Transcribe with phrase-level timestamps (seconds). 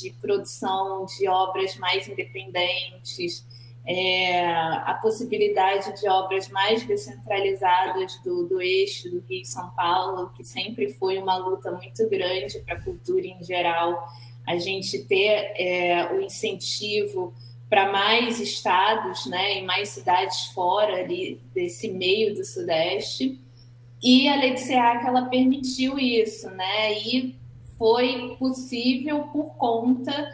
[0.00, 3.46] de produção de obras mais independentes,
[3.86, 10.42] é, a possibilidade de obras mais descentralizadas do, do eixo do Rio São Paulo, que
[10.42, 14.08] sempre foi uma luta muito grande para a cultura em geral,
[14.46, 17.34] a gente ter é, o incentivo
[17.68, 23.40] para mais estados né, e mais cidades fora ali desse meio do Sudeste.
[24.02, 26.92] E a Lei de SEAC, ela permitiu isso, né?
[26.92, 27.34] E
[27.78, 30.30] foi possível por conta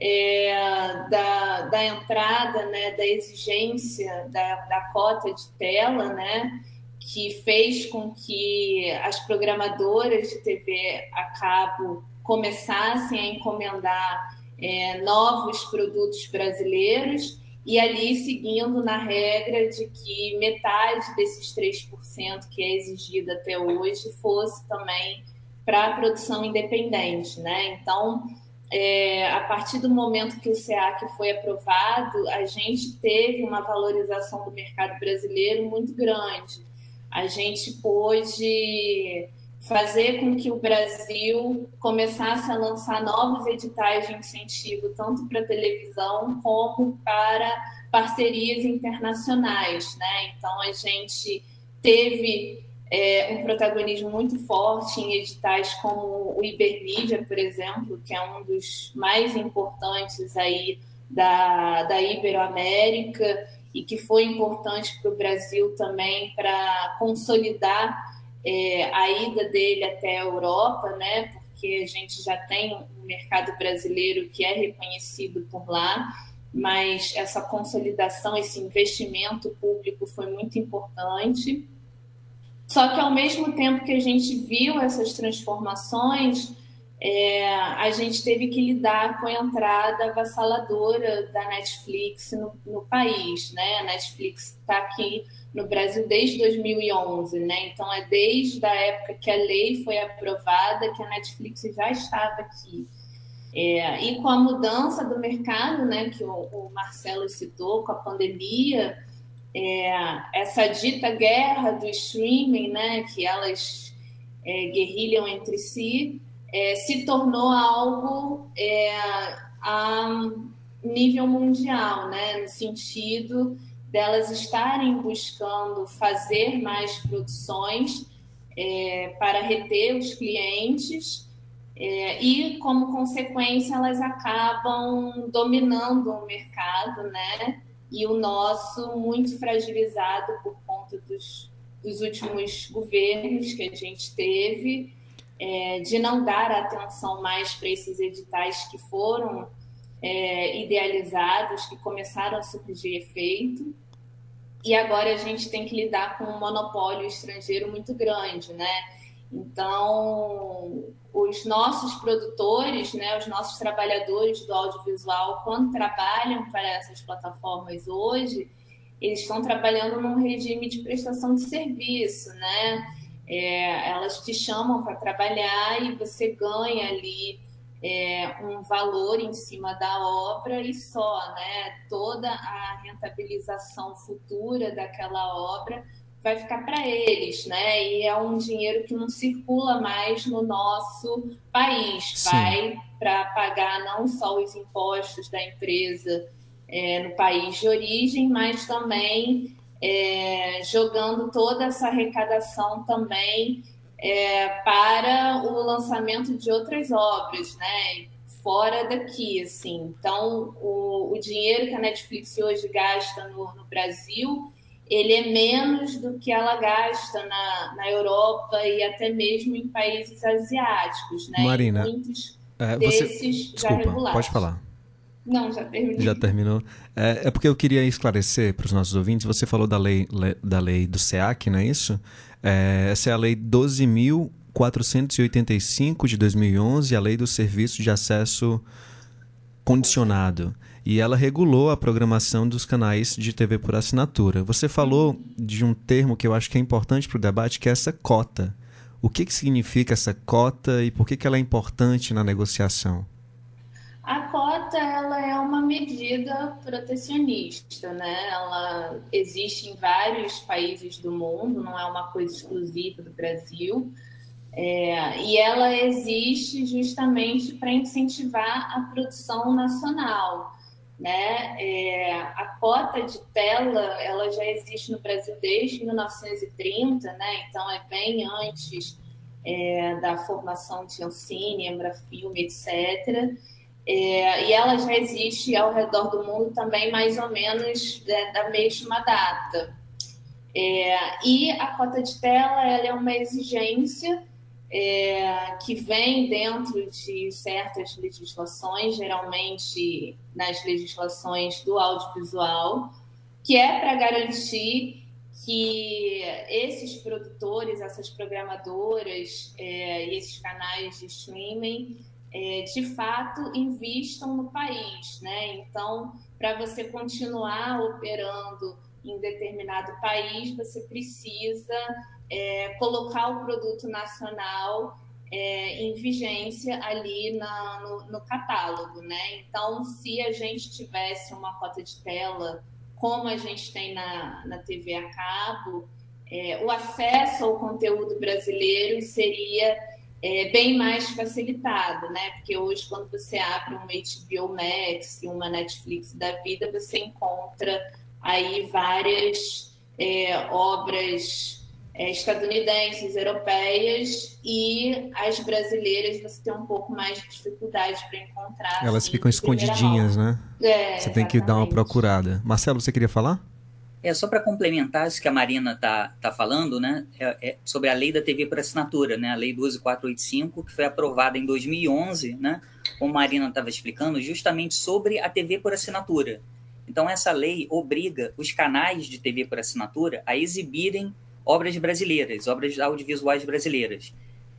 [0.00, 6.62] é, da, da entrada, né, da exigência da, da cota de tela, né,
[7.00, 15.64] que fez com que as programadoras de TV a cabo começassem a encomendar é, novos
[15.64, 23.32] produtos brasileiros e ali seguindo na regra de que metade desses 3% que é exigido
[23.32, 25.24] até hoje fosse também
[25.64, 27.74] para a produção independente, né?
[27.74, 28.26] Então,
[28.70, 34.44] é, a partir do momento que o SEAC foi aprovado, a gente teve uma valorização
[34.44, 36.66] do mercado brasileiro muito grande.
[37.10, 39.28] A gente pôde
[39.60, 46.40] fazer com que o Brasil começasse a lançar novos editais de incentivo, tanto para televisão
[46.42, 47.50] como para
[47.90, 49.96] parcerias internacionais.
[49.96, 50.34] Né?
[50.36, 51.42] Então, a gente
[51.80, 58.20] teve é, um protagonismo muito forte em editais como o Ibermídia, por exemplo, que é
[58.20, 60.78] um dos mais importantes aí
[61.10, 69.10] da, da Iberoamérica e que foi importante para o Brasil também para consolidar é, a
[69.10, 71.34] ida dele até a Europa, né?
[71.42, 76.08] Porque a gente já tem um mercado brasileiro que é reconhecido por lá,
[76.52, 81.68] mas essa consolidação, esse investimento público foi muito importante.
[82.68, 86.54] Só que ao mesmo tempo que a gente viu essas transformações,
[87.00, 93.52] é, a gente teve que lidar com a entrada avassaladora da Netflix no, no país,
[93.54, 93.78] né?
[93.78, 97.68] A Netflix está aqui no Brasil desde 2011, né?
[97.68, 102.42] Então é desde a época que a lei foi aprovada que a Netflix já estava
[102.42, 102.86] aqui.
[103.54, 107.94] É, e com a mudança do mercado, né, que o, o Marcelo citou, com a
[107.94, 108.98] pandemia,
[109.58, 113.94] é, essa dita guerra do streaming, né, que elas
[114.44, 116.20] é, guerrilham entre si,
[116.52, 118.92] é, se tornou algo é,
[119.60, 120.30] a
[120.82, 123.58] nível mundial, né, no sentido
[123.90, 128.06] delas estarem buscando fazer mais produções
[128.56, 131.28] é, para reter os clientes
[131.74, 137.62] é, e, como consequência, elas acabam dominando o mercado, né?
[137.90, 141.50] E o nosso muito fragilizado por conta dos,
[141.82, 144.92] dos últimos governos que a gente teve,
[145.38, 149.48] é, de não dar atenção mais para esses editais que foram
[150.02, 153.74] é, idealizados, que começaram a surgir efeito.
[154.64, 158.82] E agora a gente tem que lidar com um monopólio estrangeiro muito grande, né?
[159.32, 167.88] Então, os nossos produtores, né, os nossos trabalhadores do audiovisual, quando trabalham para essas plataformas
[167.88, 168.50] hoje,
[169.00, 172.86] eles estão trabalhando num regime de prestação de serviço, né?
[173.26, 177.38] É, elas te chamam para trabalhar e você ganha ali
[177.82, 181.86] é, um valor em cima da obra e só, né?
[181.88, 185.84] Toda a rentabilização futura daquela obra
[186.22, 187.84] vai ficar para eles, né?
[187.84, 192.30] E é um dinheiro que não circula mais no nosso país, Sim.
[192.30, 196.28] vai para pagar não só os impostos da empresa
[196.68, 203.62] é, no país de origem, mas também é, jogando toda essa arrecadação também
[203.98, 208.08] é, para o lançamento de outras obras, né?
[208.42, 209.94] Fora daqui, assim.
[209.98, 214.52] Então, o, o dinheiro que a Netflix hoje gasta no, no, Brasil,
[214.90, 220.24] ele é menos do que ela gasta na, na Europa e até mesmo em países
[220.24, 221.44] asiáticos, né?
[221.44, 221.84] Marina,
[222.58, 223.06] é, você...
[223.06, 224.12] Desculpa.
[224.12, 224.68] Pode falar.
[225.28, 226.00] Não, já terminou.
[226.00, 226.62] Já terminou.
[226.96, 229.26] É, é, porque eu queria esclarecer para os nossos ouvintes.
[229.26, 230.08] Você falou da lei,
[230.42, 232.00] da lei do SEAC, não é isso?
[232.42, 238.58] É, essa é a lei 12.485 de 2011, a lei do serviço de acesso
[239.64, 240.54] condicionado.
[240.88, 244.42] E ela regulou a programação dos canais de TV por assinatura.
[244.42, 247.68] Você falou de um termo que eu acho que é importante para o debate, que
[247.68, 248.56] é essa cota.
[249.02, 253.04] O que, que significa essa cota e por que, que ela é importante na negociação?
[254.02, 258.30] A cota ela é uma medida protecionista, né?
[258.30, 263.92] Ela existe em vários países do mundo, não é uma coisa exclusiva do Brasil.
[264.54, 270.56] É, e ela existe justamente para incentivar a produção nacional.
[270.98, 271.56] Né?
[271.62, 277.46] É, a cota de tela ela já existe no Brasil desde 1930, né?
[277.48, 278.98] então é bem antes
[279.46, 283.36] é, da formação de Ancine, Embrafilme, etc.
[283.86, 288.50] É, e ela já existe ao redor do mundo também mais ou menos é, da
[288.50, 289.74] mesma data.
[290.54, 294.26] É, e a cota de tela ela é uma exigência
[294.70, 302.92] é, que vem dentro de certas legislações, geralmente nas legislações do audiovisual,
[303.42, 305.08] que é para garantir
[305.44, 311.98] que esses produtores, essas programadoras é, e esses canais de streaming
[312.32, 315.56] é, de fato investam no país, né?
[315.56, 321.74] Então, para você continuar operando em determinado país, você precisa
[322.30, 324.98] é, colocar o produto nacional
[325.30, 329.40] é, em vigência ali na, no, no, catálogo, né?
[329.40, 332.64] Então, se a gente tivesse uma cota de tela
[332.96, 335.88] como a gente tem na, na TV a cabo,
[336.30, 339.76] é, o acesso ao conteúdo brasileiro seria
[340.20, 342.30] é bem mais facilitado, né?
[342.32, 347.80] Porque hoje, quando você abre um HBO Max uma Netflix da vida, você encontra
[348.20, 351.57] aí várias é, obras
[351.98, 358.80] estadunidenses, europeias e as brasileiras você tem um pouco mais de dificuldade para encontrar.
[358.82, 360.38] Elas assim, ficam escondidinhas, né?
[360.62, 362.40] É, você tem que dar uma procurada.
[362.44, 363.40] Marcelo, você queria falar?
[364.00, 367.90] É, só para complementar isso que a Marina está tá falando, né, é, é, sobre
[367.90, 372.36] a lei da TV por assinatura, né, a lei 12485, que foi aprovada em 2011,
[372.36, 372.60] né,
[372.98, 376.40] como a Marina estava explicando, justamente sobre a TV por assinatura.
[376.86, 381.12] Então, essa lei obriga os canais de TV por assinatura a exibirem
[381.48, 384.12] obras brasileiras, obras audiovisuais brasileiras.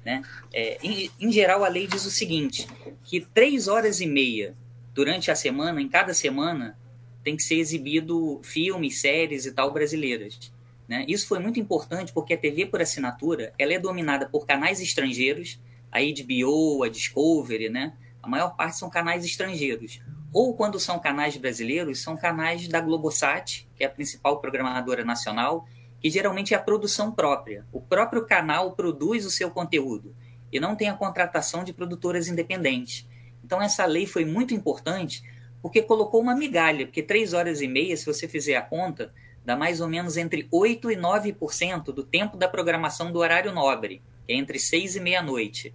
[0.03, 0.23] Né?
[0.51, 2.67] É, em, em geral, a lei diz o seguinte,
[3.03, 4.55] que três horas e meia
[4.91, 6.75] durante a semana, em cada semana,
[7.23, 10.51] tem que ser exibido filmes, séries e tal brasileiras.
[10.87, 11.05] Né?
[11.07, 15.59] Isso foi muito importante porque a TV por assinatura ela é dominada por canais estrangeiros,
[15.91, 17.93] a HBO, a Discovery, né?
[18.21, 19.99] A maior parte são canais estrangeiros.
[20.31, 25.67] Ou quando são canais brasileiros, são canais da Globosat, que é a principal programadora nacional,
[26.01, 27.65] que geralmente é a produção própria.
[27.71, 30.15] O próprio canal produz o seu conteúdo
[30.51, 33.07] e não tem a contratação de produtoras independentes.
[33.43, 35.23] Então essa lei foi muito importante
[35.61, 39.13] porque colocou uma migalha, porque três horas e meia, se você fizer a conta,
[39.43, 44.01] dá mais ou menos entre 8% e 9% do tempo da programação do horário nobre,
[44.25, 45.73] que é entre 6 e meia-noite.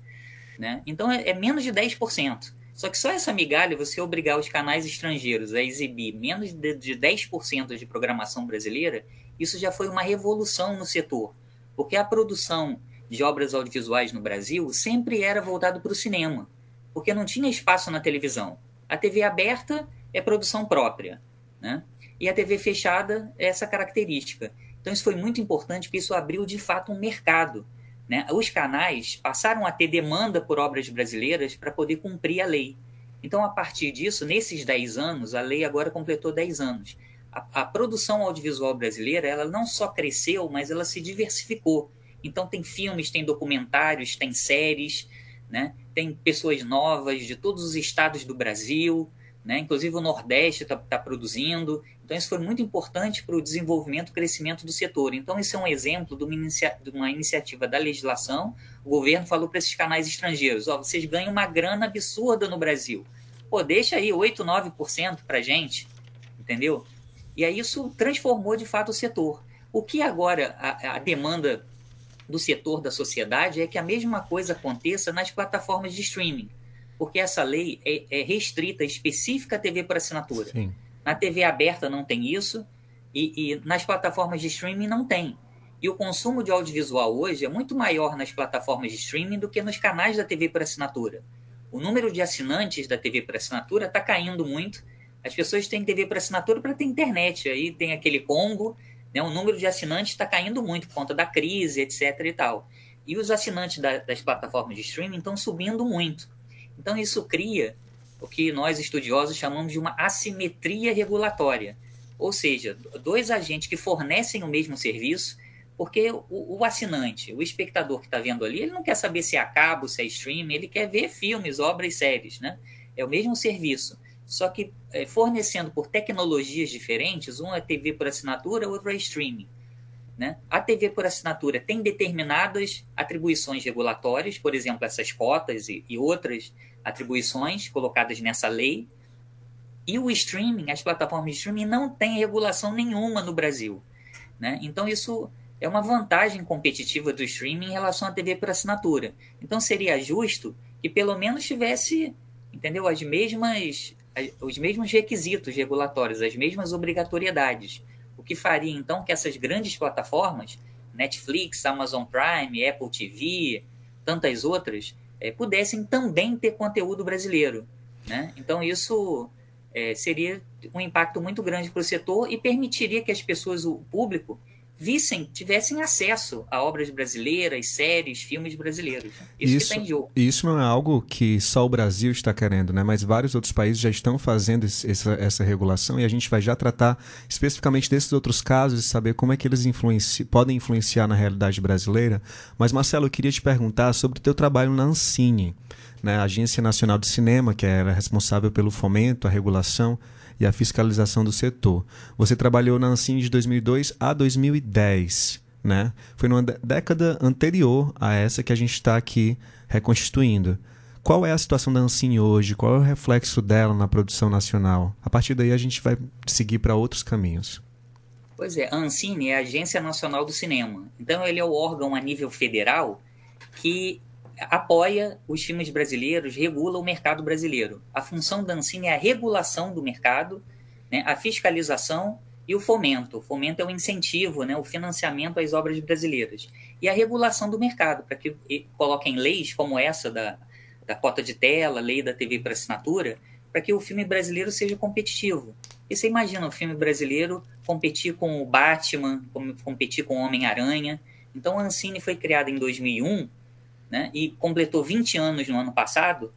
[0.59, 0.83] Né?
[0.87, 2.53] Então é, é, menos de 10%.
[2.75, 6.97] Só que só essa migalha, você obrigar os canais estrangeiros a exibir menos de, de
[6.97, 9.05] 10% de programação brasileira,
[9.39, 11.35] isso já foi uma revolução no setor.
[11.77, 16.49] Porque a produção de obras audiovisuais no Brasil sempre era voltado para o cinema,
[16.93, 18.59] porque não tinha espaço na televisão.
[18.89, 21.21] A TV aberta é produção própria,
[21.61, 21.83] né?
[22.21, 24.53] E a TV fechada é essa característica.
[24.81, 27.67] Então isso foi muito importante porque isso abriu de fato um mercado
[28.09, 32.77] né, os canais passaram a ter demanda por obras brasileiras para poder cumprir a lei.
[33.23, 36.99] Então, a partir disso, nesses 10 anos, a lei agora completou 10 anos.
[37.35, 41.91] A, a, produção audiovisual brasileira, ela não só cresceu, mas ela se diversificou.
[42.23, 45.09] Então, tem filmes, tem documentários, tem séries,
[45.51, 45.75] né?
[45.93, 49.11] tem pessoas novas de todos os estados do Brasil,
[49.45, 49.59] né?
[49.59, 51.83] inclusive o Nordeste está tá produzindo.
[52.05, 55.13] Então, isso foi muito importante para o desenvolvimento e crescimento do setor.
[55.13, 58.55] Então, isso é um exemplo de uma, inicia de uma iniciativa da legislação.
[58.85, 63.05] O governo falou para esses canais estrangeiros: ó, vocês ganham uma grana absurda no Brasil.
[63.51, 65.89] Pô, deixa aí 8, 9% para gente,
[66.39, 66.85] entendeu?
[67.37, 69.43] E aí isso transformou de fato o setor.
[69.73, 71.67] O que agora a, a demanda
[72.29, 76.49] do setor da sociedade é que a mesma coisa aconteça nas plataformas de streaming,
[76.99, 80.47] porque essa lei é, é restrita, específica à TV por assinatura.
[80.51, 80.73] Sim.
[81.05, 82.67] Na TV aberta não tem isso,
[83.15, 85.37] e, e, nas plataformas de streaming não tem.
[85.81, 89.63] E o consumo de audiovisual hoje é muito maior nas plataformas de streaming do que
[89.63, 91.23] nos canais da TV por assinatura.
[91.71, 94.83] O número de assinantes da TV por assinatura está caindo muito.
[95.25, 97.49] As pessoas têm TV por assinatura para ter internet.
[97.49, 98.77] Aí tem aquele combo,
[99.13, 99.23] né?
[99.23, 102.21] o número de assinantes está caindo muito por conta da crise, etc.
[102.25, 102.69] e tal.
[103.07, 106.29] E os assinantes da, das plataformas de streaming estão subindo muito.
[106.79, 107.77] Então isso cria
[108.21, 111.77] o que nós estudiosos chamamos de uma assimetria regulatória,
[112.19, 115.37] ou seja, dois agentes que fornecem o mesmo serviço,
[115.77, 119.37] porque o, o assinante, o espectador que está vendo ali, ele não quer saber se
[119.37, 122.59] é cabo, se é stream, ele quer ver filmes, obras, séries, né?
[122.97, 128.07] É o mesmo serviço, só que é, fornecendo por tecnologias diferentes, um é TV por
[128.07, 129.49] assinatura, outro é streaming.
[130.17, 130.39] Né?
[130.49, 136.55] A TV por assinatura tem determinadas atribuições regulatórias, por exemplo, essas cotas e, e outras
[136.85, 138.87] atribuições colocadas nessa lei.
[139.87, 143.83] E o streaming, as plataformas de streaming, não têm regulação nenhuma no Brasil.
[144.39, 144.59] Né?
[144.63, 149.15] Então, isso é uma vantagem competitiva do streaming em relação à TV por assinatura.
[149.43, 152.15] Então, seria justo que pelo menos tivesse,
[152.53, 153.95] entendeu, as mesmas,
[154.41, 157.83] os mesmos requisitos regulatórios, as mesmas obrigatoriedades.
[158.17, 160.59] O que faria, então, que essas grandes plataformas,
[160.95, 163.65] Netflix, Amazon Prime, Apple TV,
[164.05, 167.67] tantas outras, é, pudessem também ter conteúdo brasileiro.
[168.07, 168.33] Né?
[168.37, 169.29] Então, isso
[169.73, 170.41] é, seria
[170.73, 174.39] um impacto muito grande para o setor e permitiria que as pessoas, o público,
[174.79, 179.13] vissem, tivessem acesso a obras brasileiras, séries, filmes brasileiros.
[179.39, 180.11] Isso, isso que está em jogo.
[180.17, 182.83] Isso não é algo que só o Brasil está querendo, né?
[182.83, 186.57] mas vários outros países já estão fazendo essa, essa regulação e a gente vai já
[186.57, 191.15] tratar especificamente desses outros casos e saber como é que eles influenci podem influenciar na
[191.15, 192.21] realidade brasileira.
[192.59, 195.55] Mas, Marcelo, eu queria te perguntar sobre o teu trabalho na Ancine,
[196.03, 196.17] né?
[196.17, 199.99] a Agência Nacional de Cinema, que era responsável pelo fomento, a regulação
[200.39, 201.85] e a fiscalização do setor.
[202.17, 205.93] Você trabalhou na Ancine de 2002 a 2010, né?
[206.17, 210.59] Foi numa década anterior a essa que a gente está aqui reconstituindo.
[211.03, 212.55] Qual é a situação da Ancine hoje?
[212.55, 214.97] Qual é o reflexo dela na produção nacional?
[215.03, 217.63] A partir daí a gente vai seguir para outros caminhos.
[218.37, 220.89] Pois é, a Ancine é a Agência Nacional do Cinema.
[220.99, 223.01] Então ele é o órgão a nível federal
[223.61, 224.01] que
[224.41, 227.83] apoia os filmes brasileiros, regula o mercado brasileiro.
[227.93, 230.43] A função da Ancine é a regulação do mercado,
[230.91, 233.19] né, a fiscalização e o fomento.
[233.19, 236.49] O fomento é o incentivo, né, o financiamento às obras brasileiras.
[236.81, 238.37] E a regulação do mercado, para que
[238.77, 240.39] coloquem leis como essa da,
[240.87, 243.17] da cota de tela, lei da TV para assinatura,
[243.53, 245.55] para que o filme brasileiro seja competitivo.
[245.89, 249.23] E você imagina o filme brasileiro competir com o Batman,
[249.63, 251.01] competir com o Homem-Aranha.
[251.35, 253.29] Então a Ancine foi criada em 2001
[253.91, 256.33] né, e completou 20 anos no ano passado.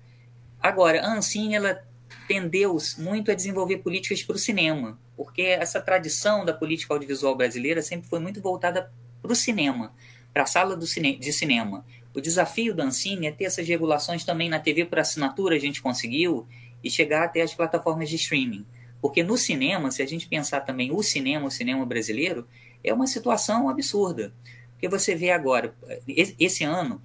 [0.60, 1.83] Agora, a Ancine ela
[2.27, 7.81] tendeu muito a desenvolver políticas para o cinema, porque essa tradição da política audiovisual brasileira
[7.81, 9.93] sempre foi muito voltada para o cinema,
[10.33, 11.86] para a sala cine de cinema.
[12.13, 15.81] O desafio da Ancine é ter essas regulações também na TV por assinatura, a gente
[15.81, 16.47] conseguiu,
[16.83, 18.65] e chegar até as plataformas de streaming.
[19.01, 22.47] Porque no cinema, se a gente pensar também o cinema, o cinema brasileiro,
[22.83, 24.33] é uma situação absurda.
[24.71, 25.75] Porque você vê agora,
[26.39, 27.01] esse ano,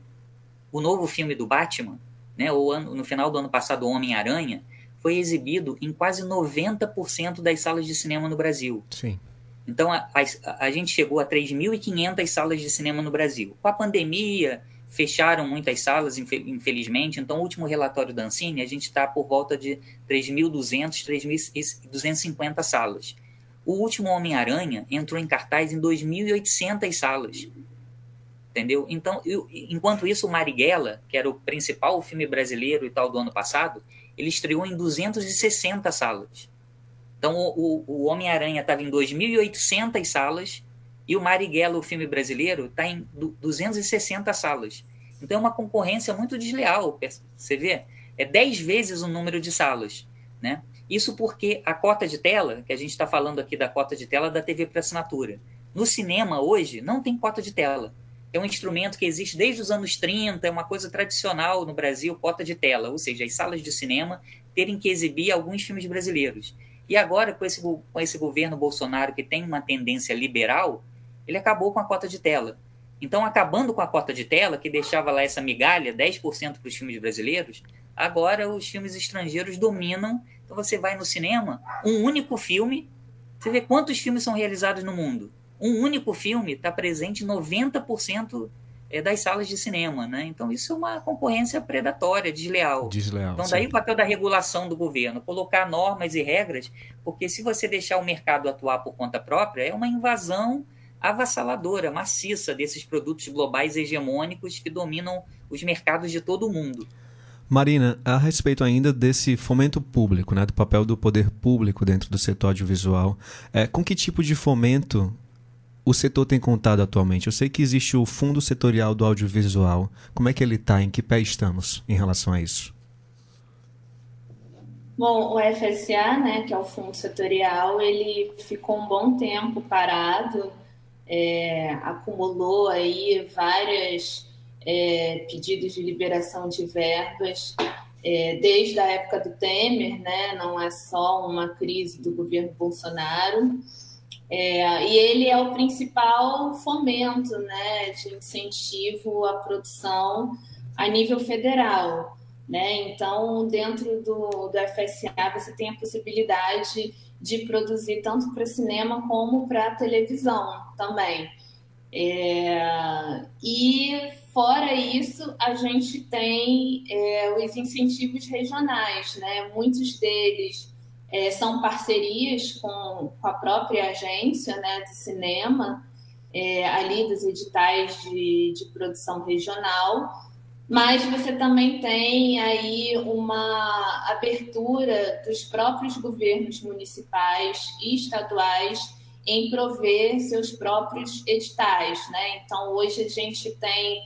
[0.72, 2.00] o novo filme do Batman,
[2.36, 4.64] né, ou no final do ano passado, Homem-Aranha,
[5.00, 8.82] foi exibido em quase 90% das salas de cinema no Brasil.
[8.90, 9.20] Sim.
[9.68, 13.56] Então, a, a, a gente chegou a 3.500 salas de cinema no Brasil.
[13.60, 17.20] Com a pandemia, fecharam muitas salas, infelizmente.
[17.20, 21.04] Então, o último relatório da Ancine, a gente está por volta de 3.200,
[21.52, 23.16] 3.250 salas.
[23.64, 27.48] O último Homem-Aranha entrou em cartaz em 2.800 salas
[28.52, 28.86] entendeu?
[28.88, 33.18] Então, eu, enquanto isso, o Marighella, que era o principal filme brasileiro e tal do
[33.18, 33.82] ano passado,
[34.16, 36.50] ele estreou em 260 salas.
[37.18, 40.62] Então, o, o, Homem-Aranha estava em 2.800 salas
[41.08, 43.08] E o Marighella, o filme brasileiro, está em
[43.40, 44.84] 260 salas.
[45.22, 46.98] Então é uma concorrência muito desleal,
[47.36, 47.84] você vê?
[48.18, 50.06] É 10 vezes o número de salas,
[50.40, 50.62] né?
[50.90, 54.06] Isso porque a cota de tela, que a gente está falando aqui da cota de
[54.06, 55.40] tela da TV para assinatura,
[55.72, 57.94] no cinema hoje não tem cota de tela.
[58.32, 62.14] É um instrumento que existe desde os anos 30, é uma coisa tradicional no Brasil,
[62.14, 64.22] cota de tela, ou seja, as salas de cinema
[64.54, 66.56] terem que exibir alguns filmes brasileiros.
[66.88, 70.82] E agora, com esse, com esse governo Bolsonaro que tem uma tendência liberal,
[71.26, 72.58] ele acabou com a cota de tela.
[73.00, 76.76] Então, acabando com a cota de tela, que deixava lá essa migalha, 10% para os
[76.76, 77.62] filmes brasileiros,
[77.96, 80.22] agora os filmes estrangeiros dominam.
[80.44, 82.88] Então, você vai no cinema, um único filme,
[83.38, 85.32] você vê quantos filmes são realizados no mundo.
[85.62, 88.50] Um único filme está presente em 90%
[88.90, 90.24] é, das salas de cinema, né?
[90.24, 92.88] Então isso é uma concorrência predatória, desleal.
[92.88, 93.34] Desleal.
[93.34, 93.68] Então daí sim.
[93.68, 96.70] o papel da regulação do governo, colocar normas e regras,
[97.04, 100.66] porque se você deixar o mercado atuar por conta própria, é uma invasão
[101.00, 106.86] avassaladora, maciça desses produtos globais hegemônicos que dominam os mercados de todo o mundo.
[107.48, 112.18] Marina, a respeito ainda desse fomento público, né, do papel do poder público dentro do
[112.18, 113.18] setor audiovisual,
[113.52, 115.12] é, com que tipo de fomento
[115.84, 117.26] o setor tem contado atualmente?
[117.26, 119.90] Eu sei que existe o Fundo Setorial do Audiovisual.
[120.14, 120.82] Como é que ele está?
[120.82, 122.74] Em que pé estamos em relação a isso?
[124.96, 130.52] Bom, o FSA, né, que é o Fundo Setorial, ele ficou um bom tempo parado,
[131.06, 134.26] é, acumulou aí vários
[134.64, 137.56] é, pedidos de liberação de verbas
[138.04, 143.60] é, desde a época do Temer, né, não é só uma crise do governo Bolsonaro.
[144.34, 150.32] É, e ele é o principal fomento né, de incentivo à produção
[150.74, 152.16] a nível federal.
[152.48, 152.88] Né?
[152.88, 159.46] Então, dentro do, do FSA, você tem a possibilidade de produzir tanto para cinema como
[159.46, 161.28] para televisão também.
[161.92, 169.50] É, e, fora isso, a gente tem é, os incentivos regionais, né?
[169.54, 170.71] muitos deles
[171.12, 175.86] é, são parcerias com, com, a própria agência né, de cinema,
[176.32, 180.10] é, ali dos editais de, de produção regional,
[180.66, 188.94] mas você também tem aí uma abertura dos próprios governos municipais e estaduais
[189.26, 192.38] em prover seus próprios editais, né?
[192.38, 194.02] Então hoje a gente tem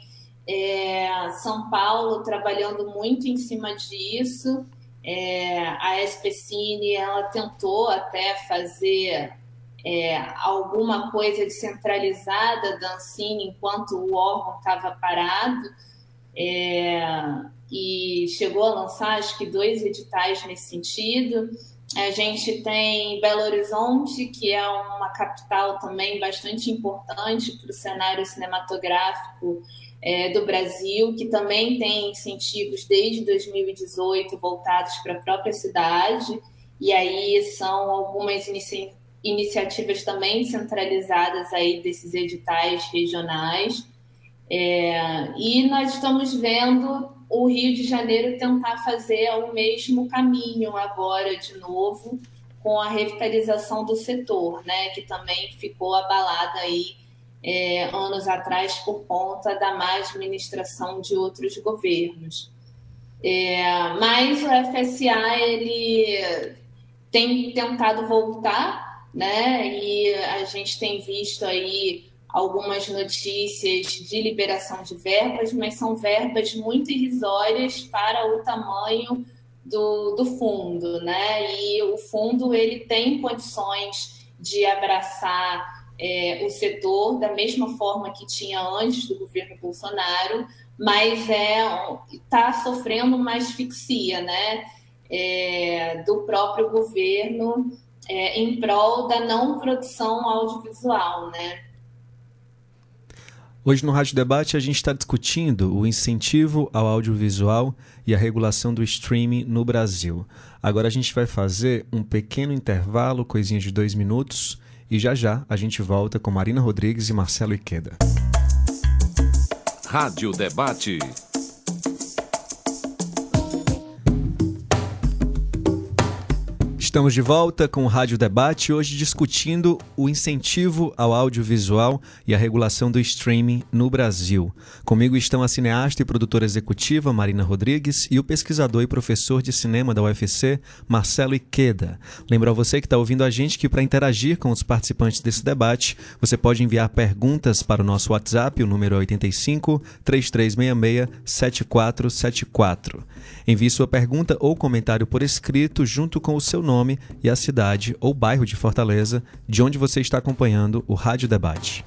[0.49, 4.67] é, São Paulo trabalhando muito em cima disso,
[5.07, 9.33] é, a SPCine ela tentou até fazer
[9.85, 15.63] é, alguma coisa descentralizada da Ancine enquanto o órgão estava parado
[16.37, 17.01] é,
[17.71, 21.51] e chegou a lançar acho que dois editais nesse sentido.
[21.97, 28.27] A gente tem Belo Horizonte, que é uma capital também bastante importante para o cenário
[28.27, 29.63] cinematográfico
[30.03, 36.41] é, do Brasil, que também tem incentivos desde 2018 voltados para a própria cidade,
[36.81, 38.91] e aí são algumas inici
[39.25, 43.89] iniciativas também centralizadas aí desses editais regionais.
[44.49, 51.37] É, e nós estamos vendo o Rio de Janeiro tentar fazer o mesmo caminho agora
[51.37, 52.21] de novo
[52.63, 56.97] com a revitalização do setor, né, que também ficou abalada aí
[57.47, 62.51] é, anos atrás por conta da má administração de outros governos.
[63.23, 66.57] É, mas o FSA ele
[67.09, 69.65] tem tentado voltar, né?
[69.79, 76.53] E a gente tem visto aí algumas notícias de liberação de verbas, mas são verbas
[76.55, 79.25] muito irrisórias para o tamanho
[79.65, 81.55] do, do fundo, né?
[81.55, 88.27] E o fundo ele tem condições de abraçar é, o setor da mesma forma que
[88.27, 90.47] tinha antes do governo Bolsonaro,
[90.79, 91.65] mas é
[92.13, 94.65] está sofrendo uma asfixia, né,
[95.11, 97.71] é, do próprio governo
[98.09, 101.67] é, em prol da não produção audiovisual, né.
[103.65, 107.75] Hoje no Rádio Debate a gente está discutindo o incentivo ao audiovisual
[108.07, 110.25] e a regulação do streaming no Brasil.
[110.63, 115.45] Agora a gente vai fazer um pequeno intervalo, coisinha de dois minutos, e já já
[115.49, 117.93] a gente volta com Marina Rodrigues e Marcelo Iqueda.
[119.87, 120.99] Rádio Debate.
[126.97, 132.39] Estamos de volta com o Rádio Debate, hoje discutindo o incentivo ao audiovisual e a
[132.39, 134.51] regulação do streaming no Brasil.
[134.83, 139.53] Comigo estão a cineasta e produtora executiva Marina Rodrigues e o pesquisador e professor de
[139.53, 142.01] cinema da UFC, Marcelo Iqueda.
[142.31, 145.45] Lembro a você que está ouvindo a gente que para interagir com os participantes desse
[145.45, 153.05] debate, você pode enviar perguntas para o nosso WhatsApp, o número é 85 3366 7474.
[153.49, 157.95] Envie sua pergunta ou comentário por escrito junto com o seu nome e a cidade
[158.01, 161.85] ou bairro de Fortaleza, de onde você está acompanhando o Rádio Debate.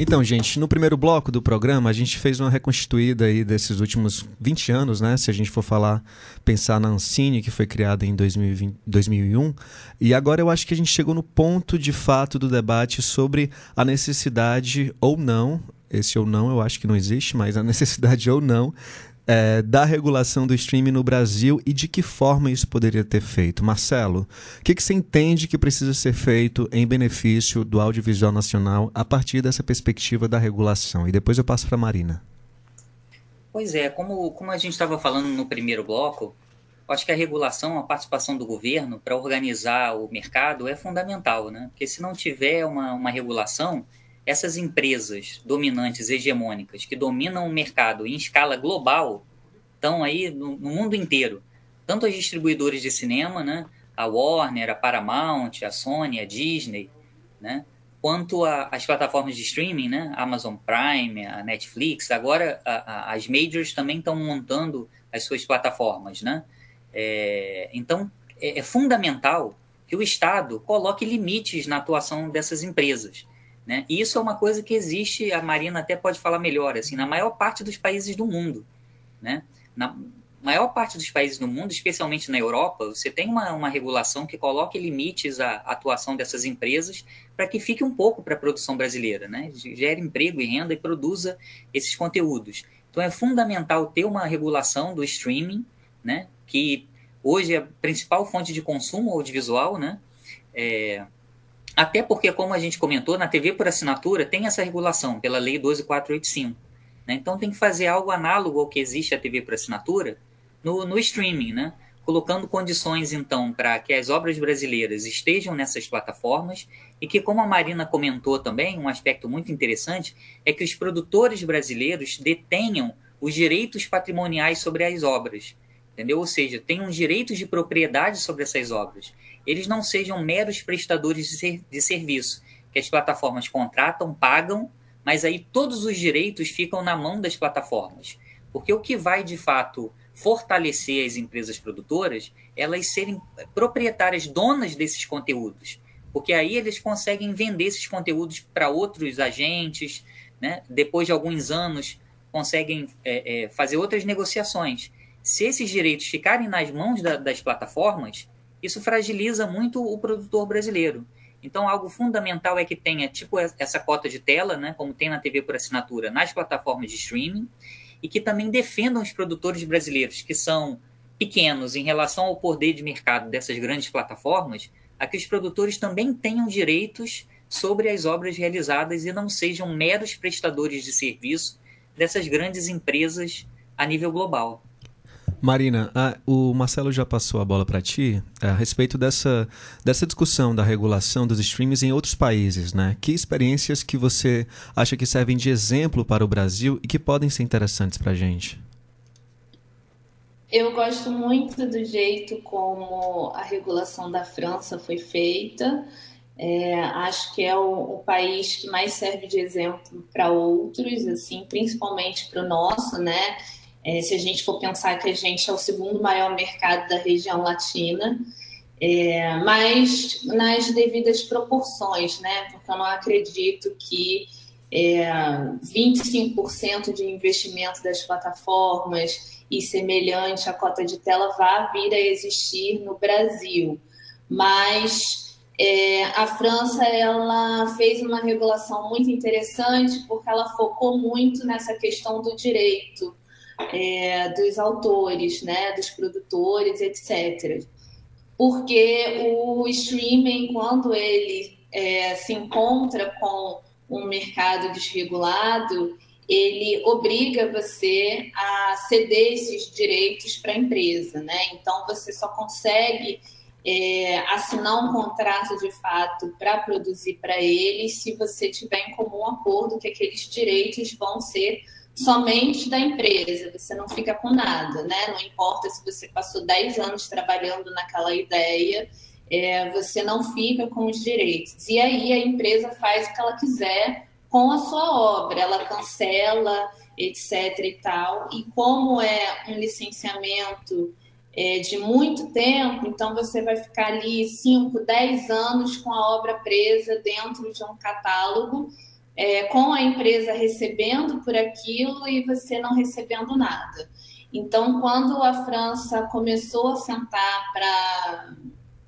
[0.00, 4.24] Então, gente, no primeiro bloco do programa, a gente fez uma reconstituída aí desses últimos
[4.40, 5.16] 20 anos, né?
[5.16, 6.02] Se a gente for falar,
[6.44, 9.52] pensar na Ancine, que foi criada em 2020, 2001.
[10.00, 13.50] E agora eu acho que a gente chegou no ponto, de fato, do debate sobre
[13.76, 18.30] a necessidade ou não, esse ou não eu acho que não existe, mas a necessidade
[18.30, 18.74] ou não
[19.28, 23.62] é, da regulação do streaming no Brasil e de que forma isso poderia ter feito.
[23.62, 24.26] Marcelo,
[24.58, 29.04] o que, que você entende que precisa ser feito em benefício do audiovisual nacional a
[29.04, 31.06] partir dessa perspectiva da regulação?
[31.06, 32.24] E depois eu passo para a Marina.
[33.52, 36.34] Pois é, como, como a gente estava falando no primeiro bloco,
[36.88, 41.68] acho que a regulação, a participação do governo para organizar o mercado é fundamental, né?
[41.70, 43.84] Porque se não tiver uma, uma regulação,
[44.28, 49.24] essas empresas dominantes, hegemônicas, que dominam o mercado em escala global,
[49.74, 51.42] estão aí no, no mundo inteiro.
[51.86, 53.64] Tanto as distribuidoras de cinema, né,
[53.96, 56.90] a Warner, a Paramount, a Sony, a Disney,
[57.40, 57.64] né,
[58.02, 63.72] quanto as plataformas de streaming, né, Amazon Prime, a Netflix, agora a, a, as majors
[63.72, 66.44] também estão montando as suas plataformas, né?
[66.92, 73.26] É, então é, é fundamental que o Estado coloque limites na atuação dessas empresas.
[73.68, 73.84] Né?
[73.86, 77.06] E isso é uma coisa que existe, a Marina até pode falar melhor, assim, na
[77.06, 78.64] maior parte dos países do mundo.
[79.20, 79.42] Né?
[79.76, 79.94] Na
[80.42, 84.38] maior parte dos países do mundo, especialmente na Europa, você tem uma, uma regulação que
[84.38, 87.04] coloque limites à atuação dessas empresas
[87.36, 89.50] para que fique um pouco para a produção brasileira, né?
[89.52, 91.36] gere emprego e renda e produza
[91.74, 92.64] esses conteúdos.
[92.90, 95.62] Então é fundamental ter uma regulação do streaming,
[96.02, 96.28] né?
[96.46, 96.88] que
[97.22, 100.00] hoje é a principal fonte de consumo audiovisual, né?
[100.54, 101.04] É,
[101.78, 105.60] até porque, como a gente comentou, na TV por assinatura tem essa regulação pela Lei
[105.60, 106.56] 12485.
[107.06, 107.14] Né?
[107.14, 110.18] Então tem que fazer algo análogo ao que existe a TV por assinatura
[110.60, 111.72] no, no streaming, né?
[112.04, 116.68] colocando condições, então, para que as obras brasileiras estejam nessas plataformas
[117.00, 121.44] e que, como a Marina comentou também, um aspecto muito interessante é que os produtores
[121.44, 125.54] brasileiros detenham os direitos patrimoniais sobre as obras,
[125.92, 126.18] entendeu?
[126.18, 129.12] Ou seja, tenham direitos de propriedade sobre essas obras
[129.48, 134.70] eles não sejam meros prestadores de, ser, de serviço, que as plataformas contratam, pagam,
[135.02, 138.18] mas aí todos os direitos ficam na mão das plataformas.
[138.52, 143.18] Porque o que vai de fato fortalecer as empresas produtoras, elas serem
[143.54, 145.80] proprietárias, donas desses conteúdos.
[146.12, 150.04] Porque aí eles conseguem vender esses conteúdos para outros agentes,
[150.38, 150.62] né?
[150.68, 151.98] depois de alguns anos
[152.30, 154.92] conseguem é, é, fazer outras negociações.
[155.22, 158.28] Se esses direitos ficarem nas mãos da, das plataformas,
[158.62, 161.06] isso fragiliza muito o produtor brasileiro.
[161.42, 165.20] Então, algo fundamental é que tenha tipo essa cota de tela, né, como tem na
[165.20, 167.48] TV por assinatura, nas plataformas de streaming,
[168.02, 170.80] e que também defendam os produtores brasileiros, que são
[171.18, 176.12] pequenos em relação ao poder de mercado dessas grandes plataformas, a que os produtores também
[176.12, 181.58] tenham direitos sobre as obras realizadas e não sejam meros prestadores de serviço
[181.96, 184.62] dessas grandes empresas a nível global.
[185.40, 189.48] Marina, a, o Marcelo já passou a bola para ti a respeito dessa,
[189.84, 192.96] dessa discussão da regulação dos streams em outros países, né?
[193.00, 197.30] Que experiências que você acha que servem de exemplo para o Brasil e que podem
[197.30, 198.60] ser interessantes para a gente?
[200.50, 205.86] Eu gosto muito do jeito como a regulação da França foi feita.
[206.38, 211.44] É, acho que é o, o, país que mais serve de exemplo para outros, assim,
[211.48, 213.36] principalmente para o nosso, né?
[213.84, 216.98] É, se a gente for pensar que a gente é o segundo maior mercado da
[216.98, 218.18] região latina,
[218.80, 222.48] é, mas nas devidas proporções, né?
[222.52, 224.26] Porque eu não acredito que
[224.70, 225.10] é,
[225.62, 232.80] 25% de investimento das plataformas e semelhante à cota de tela vá vir a existir
[232.80, 233.80] no Brasil.
[234.28, 241.74] Mas é, a França ela fez uma regulação muito interessante porque ela focou muito nessa
[241.74, 243.16] questão do direito
[243.72, 247.64] é, dos autores, né, dos produtores, etc.
[248.36, 258.30] Porque o streaming, quando ele é, se encontra com um mercado desregulado, ele obriga você
[258.34, 261.38] a ceder esses direitos para a empresa, né?
[261.54, 263.18] Então você só consegue
[263.64, 269.26] é, assinar um contrato de fato para produzir para eles se você tiver em comum
[269.26, 271.62] acordo que aqueles direitos vão ser
[271.98, 275.08] somente da empresa, você não fica com nada, né?
[275.08, 278.88] Não importa se você passou 10 anos trabalhando naquela ideia,
[279.28, 281.68] é, você não fica com os direitos.
[281.68, 286.70] E aí a empresa faz o que ela quiser com a sua obra, ela cancela,
[286.96, 287.58] etc.
[287.58, 288.28] e tal.
[288.32, 290.94] E como é um licenciamento
[291.34, 296.34] é, de muito tempo, então você vai ficar ali 5, 10 anos com a obra
[296.34, 298.70] presa dentro de um catálogo
[299.18, 303.90] é, com a empresa recebendo por aquilo e você não recebendo nada.
[304.32, 308.36] Então, quando a França começou a sentar para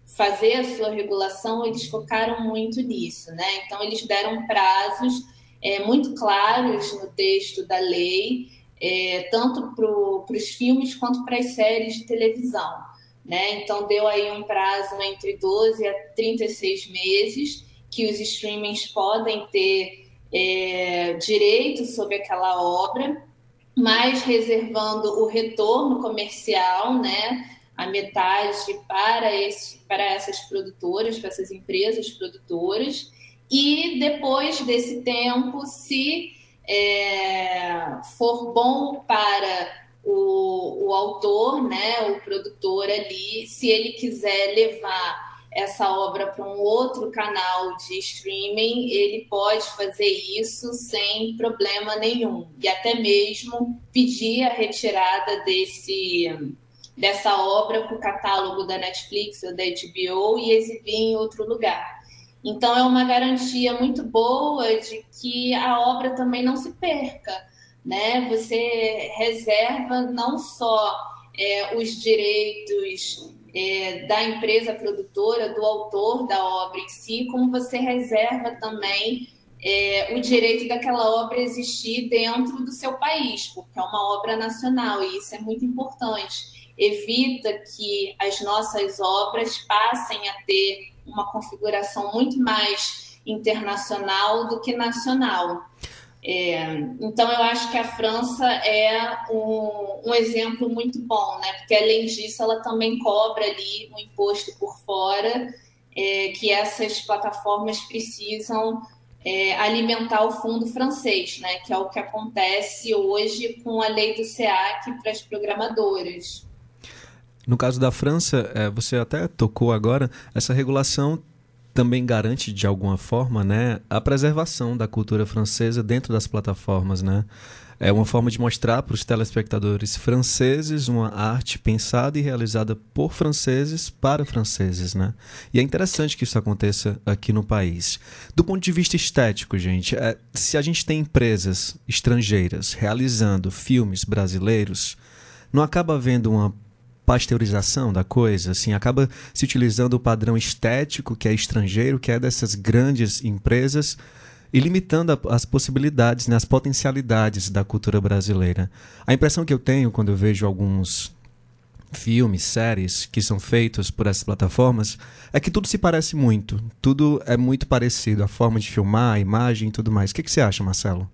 [0.06, 3.64] fazer a sua regulação, eles focaram muito nisso, né?
[3.64, 5.24] Então, eles deram prazos
[5.60, 11.54] é, muito claros no texto da lei, é, tanto para os filmes quanto para as
[11.56, 12.72] séries de televisão,
[13.24, 13.62] né?
[13.62, 19.99] Então, deu aí um prazo entre 12 a 36 meses que os streamings podem ter
[20.32, 23.24] é, direito sobre aquela obra,
[23.76, 31.50] mas reservando o retorno comercial, né, a metade para, esse, para essas produtoras, para essas
[31.50, 33.10] empresas produtoras,
[33.50, 36.32] e depois desse tempo, se
[36.68, 45.29] é, for bom para o, o autor, né, o produtor ali, se ele quiser levar
[45.52, 50.08] essa obra para um outro canal de streaming, ele pode fazer
[50.38, 56.54] isso sem problema nenhum e até mesmo pedir a retirada desse
[56.96, 61.98] dessa obra para o catálogo da Netflix ou da HBO e exibir em outro lugar.
[62.44, 67.32] Então é uma garantia muito boa de que a obra também não se perca,
[67.84, 68.28] né?
[68.28, 70.94] Você reserva não só
[71.38, 77.78] é, os direitos é, da empresa produtora, do autor da obra em si, como você
[77.78, 79.28] reserva também
[79.62, 85.02] é, o direito daquela obra existir dentro do seu país, porque é uma obra nacional
[85.02, 86.72] e isso é muito importante.
[86.78, 94.74] Evita que as nossas obras passem a ter uma configuração muito mais internacional do que
[94.74, 95.62] nacional.
[96.22, 101.52] É, então, eu acho que a França é um, um, exemplo muito bom, né?
[101.58, 105.54] Porque, além disso, ela também cobra ali um imposto por fora
[105.96, 108.82] é, que essas plataformas precisam
[109.24, 111.58] é, alimentar o fundo francês, né?
[111.60, 116.46] Que é o que acontece hoje com a lei do SEAC para as programadoras.
[117.46, 121.22] No caso da França, é, você até tocou agora, essa regulação
[121.72, 127.24] também garante de alguma forma, né, a preservação da cultura francesa dentro das plataformas, né?
[127.82, 133.14] É uma forma de mostrar para os telespectadores franceses uma arte pensada e realizada por
[133.14, 135.14] franceses para franceses, né?
[135.50, 137.98] E é interessante que isso aconteça aqui no país.
[138.36, 144.04] Do ponto de vista estético, gente, é, se a gente tem empresas estrangeiras realizando filmes
[144.04, 144.98] brasileiros,
[145.50, 146.54] não acaba havendo uma
[147.10, 152.20] pasteurização da coisa, assim, acaba se utilizando o padrão estético que é estrangeiro, que é
[152.20, 153.98] dessas grandes empresas,
[154.52, 158.70] e limitando a, as possibilidades, né, as potencialidades da cultura brasileira.
[159.04, 161.12] A impressão que eu tenho quando eu vejo alguns
[161.90, 164.96] filmes, séries que são feitos por essas plataformas
[165.32, 169.18] é que tudo se parece muito, tudo é muito parecido, a forma de filmar, a
[169.18, 170.12] imagem e tudo mais.
[170.12, 171.10] O que, que você acha, Marcelo?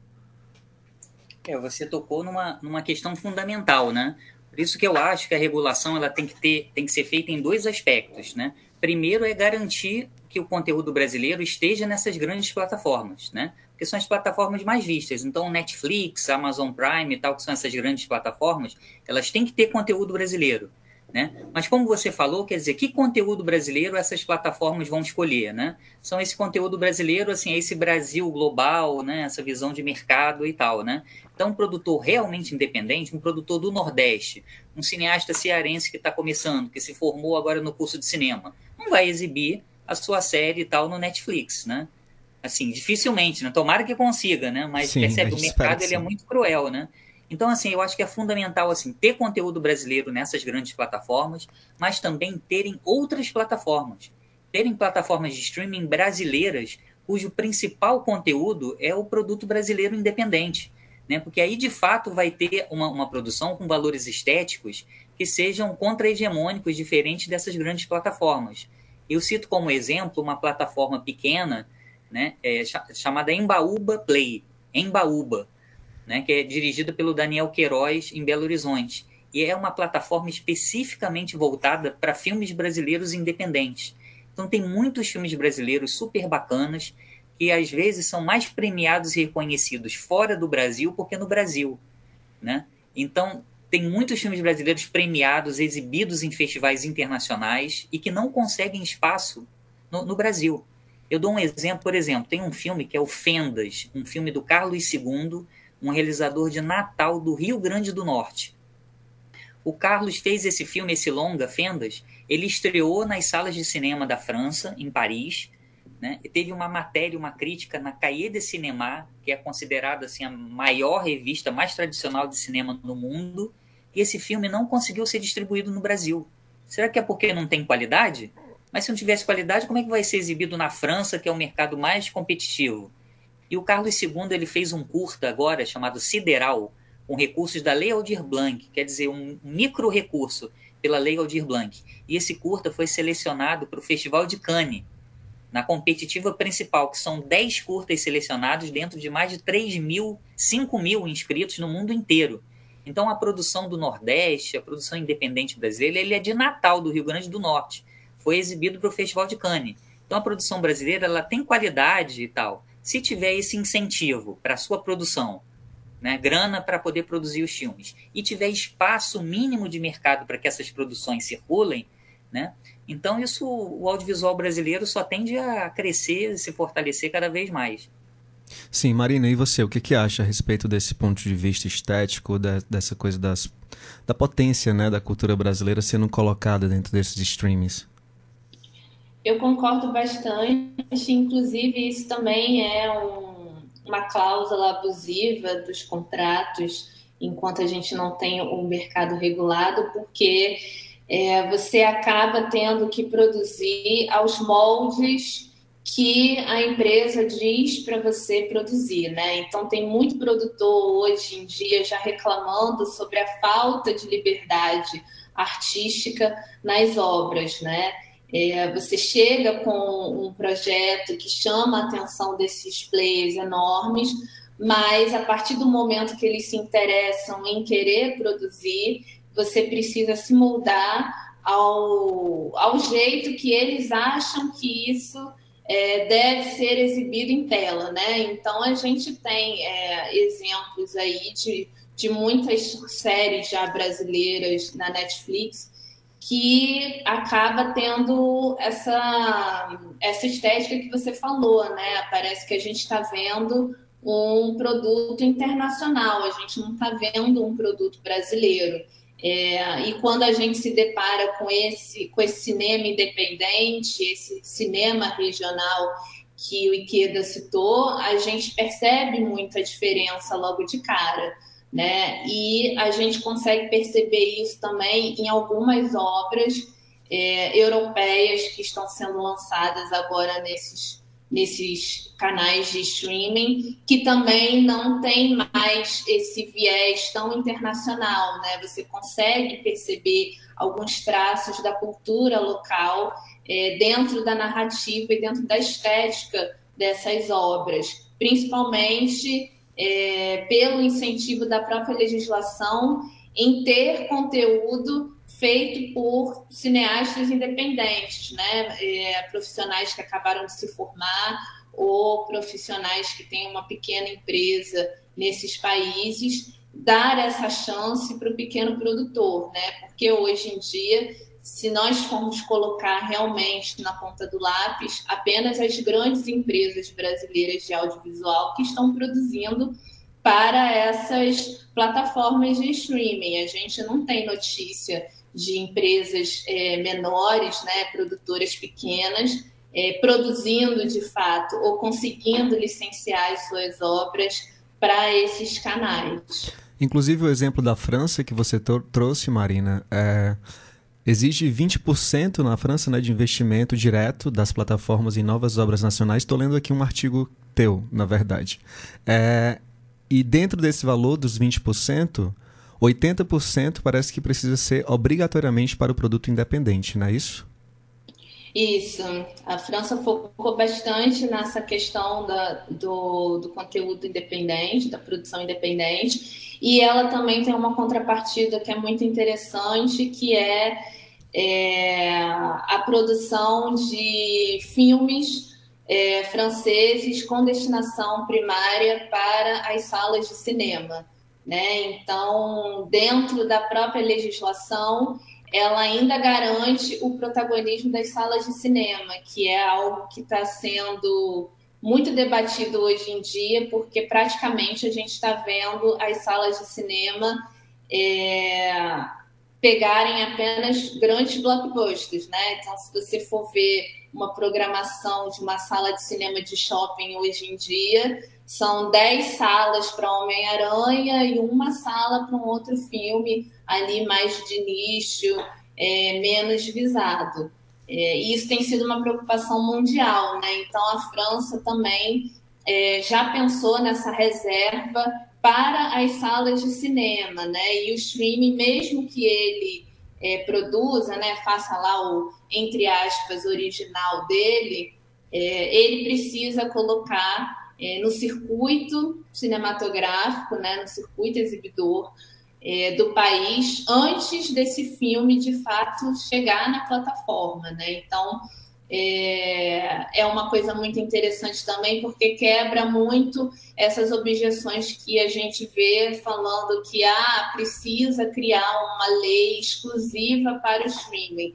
[1.48, 4.14] É, você tocou numa, numa questão fundamental, né?
[4.56, 7.04] Por isso que eu acho que a regulação ela tem que, ter, tem que ser
[7.04, 8.34] feita em dois aspectos.
[8.34, 8.54] Né?
[8.80, 13.52] Primeiro é garantir que o conteúdo brasileiro esteja nessas grandes plataformas, né?
[13.72, 15.26] porque são as plataformas mais vistas.
[15.26, 18.74] Então, Netflix, Amazon Prime e tal, que são essas grandes plataformas,
[19.06, 20.70] elas têm que ter conteúdo brasileiro.
[21.12, 21.32] Né?
[21.52, 25.76] Mas como você falou, quer dizer, que conteúdo brasileiro essas plataformas vão escolher, né?
[26.02, 29.22] São esse conteúdo brasileiro, assim, esse Brasil global, né?
[29.22, 31.04] Essa visão de mercado e tal, né?
[31.36, 34.42] Então, um produtor realmente independente, um produtor do Nordeste,
[34.74, 38.88] um cineasta cearense que está começando, que se formou agora no curso de cinema, não
[38.88, 41.86] vai exibir a sua série e tal no Netflix, né?
[42.42, 43.50] Assim, dificilmente, né?
[43.50, 44.66] Tomara que consiga, né?
[44.66, 46.88] Mas Sim, percebe, o mercado ele é muito cruel, né?
[47.28, 51.46] Então, assim, eu acho que é fundamental assim ter conteúdo brasileiro nessas grandes plataformas,
[51.78, 54.10] mas também terem outras plataformas,
[54.50, 60.72] terem plataformas de streaming brasileiras cujo principal conteúdo é o produto brasileiro independente,
[61.08, 61.20] né?
[61.20, 64.86] Porque aí de fato vai ter uma, uma produção com valores estéticos
[65.16, 68.68] que sejam contra-hegemônicos, diferentes dessas grandes plataformas.
[69.08, 71.68] Eu cito como exemplo uma plataforma pequena,
[72.10, 72.62] né, é,
[72.94, 74.44] chamada Embaúba Play,
[74.74, 75.48] Embaúba
[76.06, 79.04] né, que é dirigida pelo Daniel Queiroz em Belo Horizonte.
[79.34, 83.94] E é uma plataforma especificamente voltada para filmes brasileiros independentes.
[84.32, 86.94] Então tem muitos filmes brasileiros super bacanas
[87.38, 91.78] que às vezes são mais premiados e reconhecidos fora do Brasil porque no Brasil,
[92.40, 92.66] né?
[92.94, 99.46] Então tem muitos filmes brasileiros premiados, exibidos em festivais internacionais e que não conseguem espaço
[99.90, 100.64] no, no Brasil.
[101.10, 104.30] Eu dou um exemplo, por exemplo, tem um filme que é o Fendas, um filme
[104.30, 105.44] do Carlos II,
[105.80, 108.56] um realizador de Natal do Rio Grande do Norte.
[109.62, 114.16] O Carlos fez esse filme, esse longa, Fendas, ele estreou nas salas de cinema da
[114.16, 115.50] França, em Paris,
[116.06, 116.20] né?
[116.32, 121.02] Teve uma matéria, uma crítica na Cahiers de Cinema, que é considerada assim, a maior
[121.02, 123.52] revista mais tradicional de cinema no mundo,
[123.92, 126.28] e esse filme não conseguiu ser distribuído no Brasil.
[126.64, 128.32] Será que é porque não tem qualidade?
[128.72, 131.32] Mas se não tivesse qualidade, como é que vai ser exibido na França, que é
[131.32, 132.92] o mercado mais competitivo?
[133.50, 136.72] E o Carlos II ele fez um curta agora chamado Sideral,
[137.06, 141.82] com recursos da Lei Aldir Blanc, quer dizer, um micro recurso pela Lei Aldir Blanc.
[142.08, 144.84] E esse curta foi selecionado para o Festival de Cannes,
[145.56, 150.78] na competitiva principal, que são 10 curtas selecionados dentro de mais de 3 mil, 5
[150.78, 152.44] mil inscritos no mundo inteiro.
[152.84, 157.04] Então a produção do Nordeste, a produção independente brasileira, ele é de Natal, do Rio
[157.04, 157.82] Grande do Norte.
[158.18, 159.76] Foi exibido para o Festival de Cannes.
[160.04, 162.62] Então a produção brasileira ela tem qualidade e tal.
[162.82, 165.40] Se tiver esse incentivo para a sua produção,
[166.02, 170.46] né, grana para poder produzir os filmes, e tiver espaço mínimo de mercado para que
[170.46, 171.86] essas produções circulem,
[172.32, 172.52] né,
[172.88, 177.90] então, isso, o audiovisual brasileiro só tende a crescer e se fortalecer cada vez mais.
[178.70, 182.38] Sim, Marina, e você, o que, que acha a respeito desse ponto de vista estético,
[182.38, 183.52] da, dessa coisa das,
[184.06, 187.88] da potência né, da cultura brasileira sendo colocada dentro desses streamings?
[189.24, 197.66] Eu concordo bastante, inclusive isso também é um, uma cláusula abusiva dos contratos enquanto a
[197.66, 200.58] gente não tem um mercado regulado, porque
[201.08, 205.46] é, você acaba tendo que produzir aos moldes
[205.84, 209.38] que a empresa diz para você produzir, né?
[209.38, 215.00] Então tem muito produtor hoje em dia já reclamando sobre a falta de liberdade
[215.32, 216.34] artística
[216.64, 217.92] nas obras, né?
[218.34, 224.10] É, você chega com um projeto que chama a atenção desses players enormes,
[224.58, 229.04] mas a partir do momento que eles se interessam em querer produzir,
[229.36, 235.32] você precisa se moldar ao, ao jeito que eles acham que isso
[235.68, 238.20] é, deve ser exibido em tela, né?
[238.20, 245.70] Então a gente tem é, exemplos aí de, de muitas séries já brasileiras na Netflix
[246.20, 252.02] que acaba tendo essa, essa estética que você falou, né?
[252.10, 257.56] Parece que a gente está vendo um produto internacional, a gente não está vendo um
[257.56, 258.84] produto brasileiro.
[259.22, 265.08] É, e quando a gente se depara com esse, com esse cinema independente, esse cinema
[265.08, 265.94] regional
[266.36, 271.34] que o Ikeda citou, a gente percebe muita diferença logo de cara.
[271.72, 272.24] Né?
[272.26, 276.54] E a gente consegue perceber isso também em algumas obras
[277.10, 285.00] é, europeias que estão sendo lançadas agora nesses nesses canais de streaming que também não
[285.00, 288.58] tem mais esse viés tão internacional, né?
[288.62, 293.12] Você consegue perceber alguns traços da cultura local
[293.48, 301.60] é, dentro da narrativa e dentro da estética dessas obras, principalmente é, pelo incentivo da
[301.60, 303.02] própria legislação
[303.34, 308.76] em ter conteúdo feito por cineastas independentes, né?
[308.80, 311.38] É, profissionais que acabaram de se formar
[311.72, 318.78] ou profissionais que têm uma pequena empresa nesses países, dar essa chance para o pequeno
[318.78, 319.72] produtor, né?
[319.80, 325.78] Porque hoje em dia, se nós formos colocar realmente na ponta do lápis, apenas as
[325.80, 329.74] grandes empresas brasileiras de audiovisual que estão produzindo
[330.22, 333.44] para essas plataformas de streaming.
[333.44, 335.06] A gente não tem notícia
[335.36, 343.46] de empresas é, menores, né, produtoras pequenas, é, produzindo de fato ou conseguindo licenciar as
[343.46, 344.48] suas obras
[344.80, 346.50] para esses canais.
[346.80, 350.36] Inclusive o exemplo da França que você trouxe, Marina, é,
[351.04, 356.22] exige 20% na França né, de investimento direto das plataformas em novas obras nacionais.
[356.22, 358.58] Estou lendo aqui um artigo teu, na verdade.
[359.06, 359.60] É,
[360.08, 362.32] e dentro desse valor dos 20%,
[362.80, 367.46] 80% parece que precisa ser obrigatoriamente para o produto independente, não é isso?
[368.54, 369.02] Isso,
[369.44, 376.80] a França focou bastante nessa questão da, do, do conteúdo independente, da produção independente, e
[376.80, 380.78] ela também tem uma contrapartida que é muito interessante, que é,
[381.34, 385.54] é a produção de filmes
[385.86, 391.04] é, franceses com destinação primária para as salas de cinema.
[391.46, 391.92] Né?
[391.92, 395.20] Então, dentro da própria legislação,
[395.52, 401.50] ela ainda garante o protagonismo das salas de cinema, que é algo que está sendo
[401.80, 407.48] muito debatido hoje em dia, porque praticamente a gente está vendo as salas de cinema
[407.90, 409.04] é,
[409.60, 412.54] pegarem apenas grandes blockbusters, né?
[412.54, 417.52] Então, se você for ver uma programação de uma sala de cinema de shopping hoje
[417.52, 424.06] em dia, são 10 salas para Homem-Aranha e uma sala para um outro filme ali
[424.06, 425.36] mais de nicho,
[425.76, 427.50] é, menos visado.
[427.88, 430.60] É, isso tem sido uma preocupação mundial, né?
[430.62, 432.32] Então a França também
[432.64, 435.04] é, já pensou nessa reserva
[435.42, 437.84] para as salas de cinema, né?
[437.84, 439.86] E o streaming, mesmo que ele
[440.20, 444.94] é, produza, né, faça lá o entre aspas original dele,
[445.32, 452.12] é, ele precisa colocar é, no circuito cinematográfico, né, no circuito exibidor
[452.62, 457.70] é, do país, antes desse filme de fato chegar na plataforma.
[457.72, 458.00] Né?
[458.00, 458.40] Então,
[458.88, 465.66] é, é uma coisa muito interessante também, porque quebra muito essas objeções que a gente
[465.74, 471.54] vê falando que ah, precisa criar uma lei exclusiva para o streaming.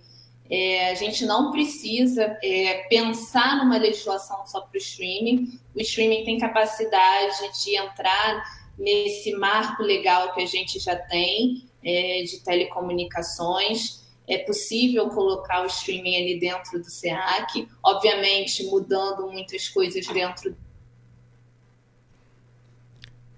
[0.52, 5.58] É, a gente não precisa é, pensar numa legislação só para o streaming.
[5.74, 8.44] O streaming tem capacidade de entrar
[8.78, 14.02] nesse marco legal que a gente já tem é, de telecomunicações.
[14.28, 20.54] É possível colocar o streaming ali dentro do SEAC, obviamente mudando muitas coisas dentro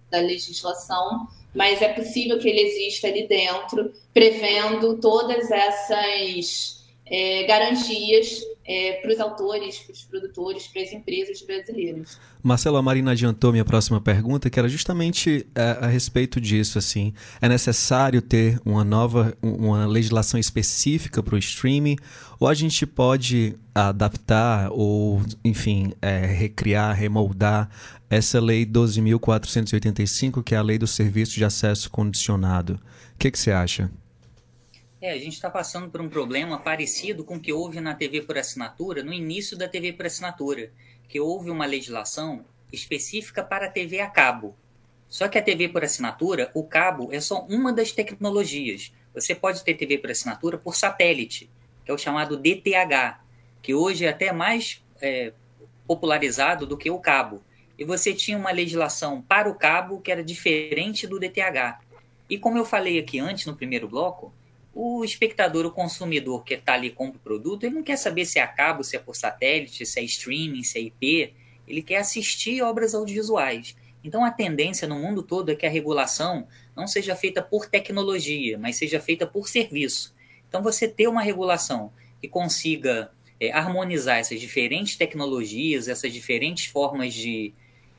[0.09, 8.41] da legislação, mas é possível que ele exista ali dentro, prevendo todas essas é, garantias
[8.65, 12.17] é, para os autores, para os produtores, para as empresas brasileiras.
[12.41, 16.77] Marcelo, a Marina adiantou minha próxima pergunta, que era justamente a, é, a, respeito disso.
[16.77, 21.97] Assim, é necessário ter uma nova, uma legislação específica para o streaming,
[22.39, 27.69] ou a gente pode adaptar ou, enfim, é, recriar, remoldar
[28.09, 32.79] essa lei 12.485, que é a lei do serviço de acesso condicionado.
[33.15, 33.89] O que, que você acha?
[35.03, 38.21] É, a gente está passando por um problema parecido com o que houve na TV
[38.21, 40.71] por assinatura, no início da TV por assinatura,
[41.09, 44.55] que houve uma legislação específica para a TV a cabo.
[45.09, 48.93] Só que a TV por assinatura, o cabo é só uma das tecnologias.
[49.13, 51.51] Você pode ter TV por assinatura por satélite,
[51.83, 53.19] que é o chamado DTH,
[53.61, 55.33] que hoje é até mais é,
[55.85, 57.43] popularizado do que o cabo.
[57.77, 61.81] E você tinha uma legislação para o cabo que era diferente do DTH.
[62.29, 64.33] E como eu falei aqui antes, no primeiro bloco,
[64.73, 68.39] o espectador, o consumidor que está ali compra o produto, ele não quer saber se
[68.39, 71.33] é a cabo, se é por satélite, se é streaming, se é IP,
[71.67, 73.75] ele quer assistir obras audiovisuais.
[74.03, 78.57] Então a tendência no mundo todo é que a regulação não seja feita por tecnologia,
[78.57, 80.13] mas seja feita por serviço.
[80.49, 87.13] Então você ter uma regulação que consiga é, harmonizar essas diferentes tecnologias, essas diferentes formas
[87.13, 87.53] de,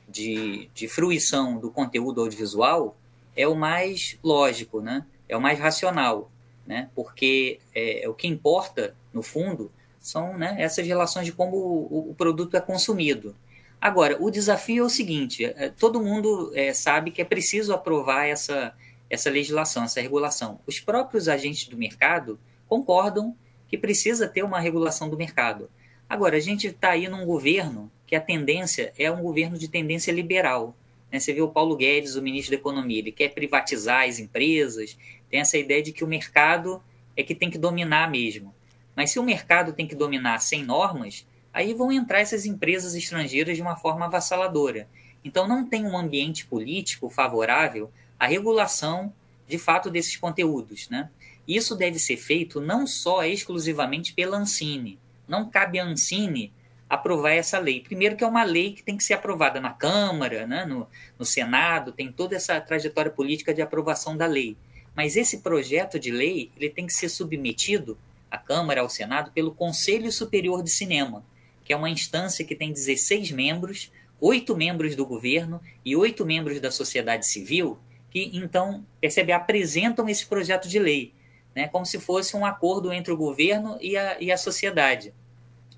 [0.09, 2.97] de, de fruição do conteúdo audiovisual
[3.37, 5.07] é o mais lógico, né?
[5.29, 6.31] é o mais racional
[6.67, 6.89] né?
[6.95, 12.15] Porque é, o que importa, no fundo, são né, essas relações de como o, o,
[12.15, 13.35] produto é consumido.
[13.81, 18.27] Agora, o desafio é o seguinte: é, todo mundo é, sabe que é preciso aprovar
[18.27, 18.75] essa,
[19.09, 20.61] essa legislação, essa regulação.
[20.67, 22.39] Os próprios agentes do mercado
[22.69, 23.35] concordam
[23.69, 25.71] que precisa ter uma regulação do mercado.
[26.09, 30.13] Agora, a gente está aí num governo que a tendência é um governo de tendência
[30.13, 30.77] liberal.
[31.11, 31.19] Né?
[31.19, 34.97] Você vê o Paulo Guedes, o ministro da Economia, ele quer privatizar as empresas,
[35.35, 36.81] tem essa ideia de que o mercado
[37.17, 38.55] é que tem que dominar mesmo.
[38.95, 43.57] Mas se o mercado tem que dominar sem normas, aí vão entrar essas empresas estrangeiras
[43.57, 44.89] de uma forma avassaladora.
[45.25, 49.13] Então não tem um ambiente político favorável à regulação
[49.49, 50.89] de fato desses conteúdos.
[50.89, 51.11] Né?
[51.49, 55.01] Isso deve ser feito não só exclusivamente pela Ancine.
[55.27, 56.53] Não cabe à Ancine
[56.89, 57.81] aprovar essa lei.
[57.81, 60.87] Primeiro que é uma lei que tem que ser aprovada na Câmara, né, no,
[61.19, 64.57] no Senado, tem toda essa trajetória política de aprovação da lei.
[64.95, 67.99] Mas esse projeto de lei ele tem que ser submetido
[68.31, 71.25] à Câmara, ao Senado, pelo Conselho Superior de Cinema,
[71.65, 73.91] que é uma instância que tem 16 membros,
[74.21, 77.79] oito membros do governo e oito membros da sociedade civil,
[78.11, 81.13] que então, percebe, apresentam esse projeto de lei,
[81.55, 85.13] né, como se fosse um acordo entre o governo e a, e a sociedade.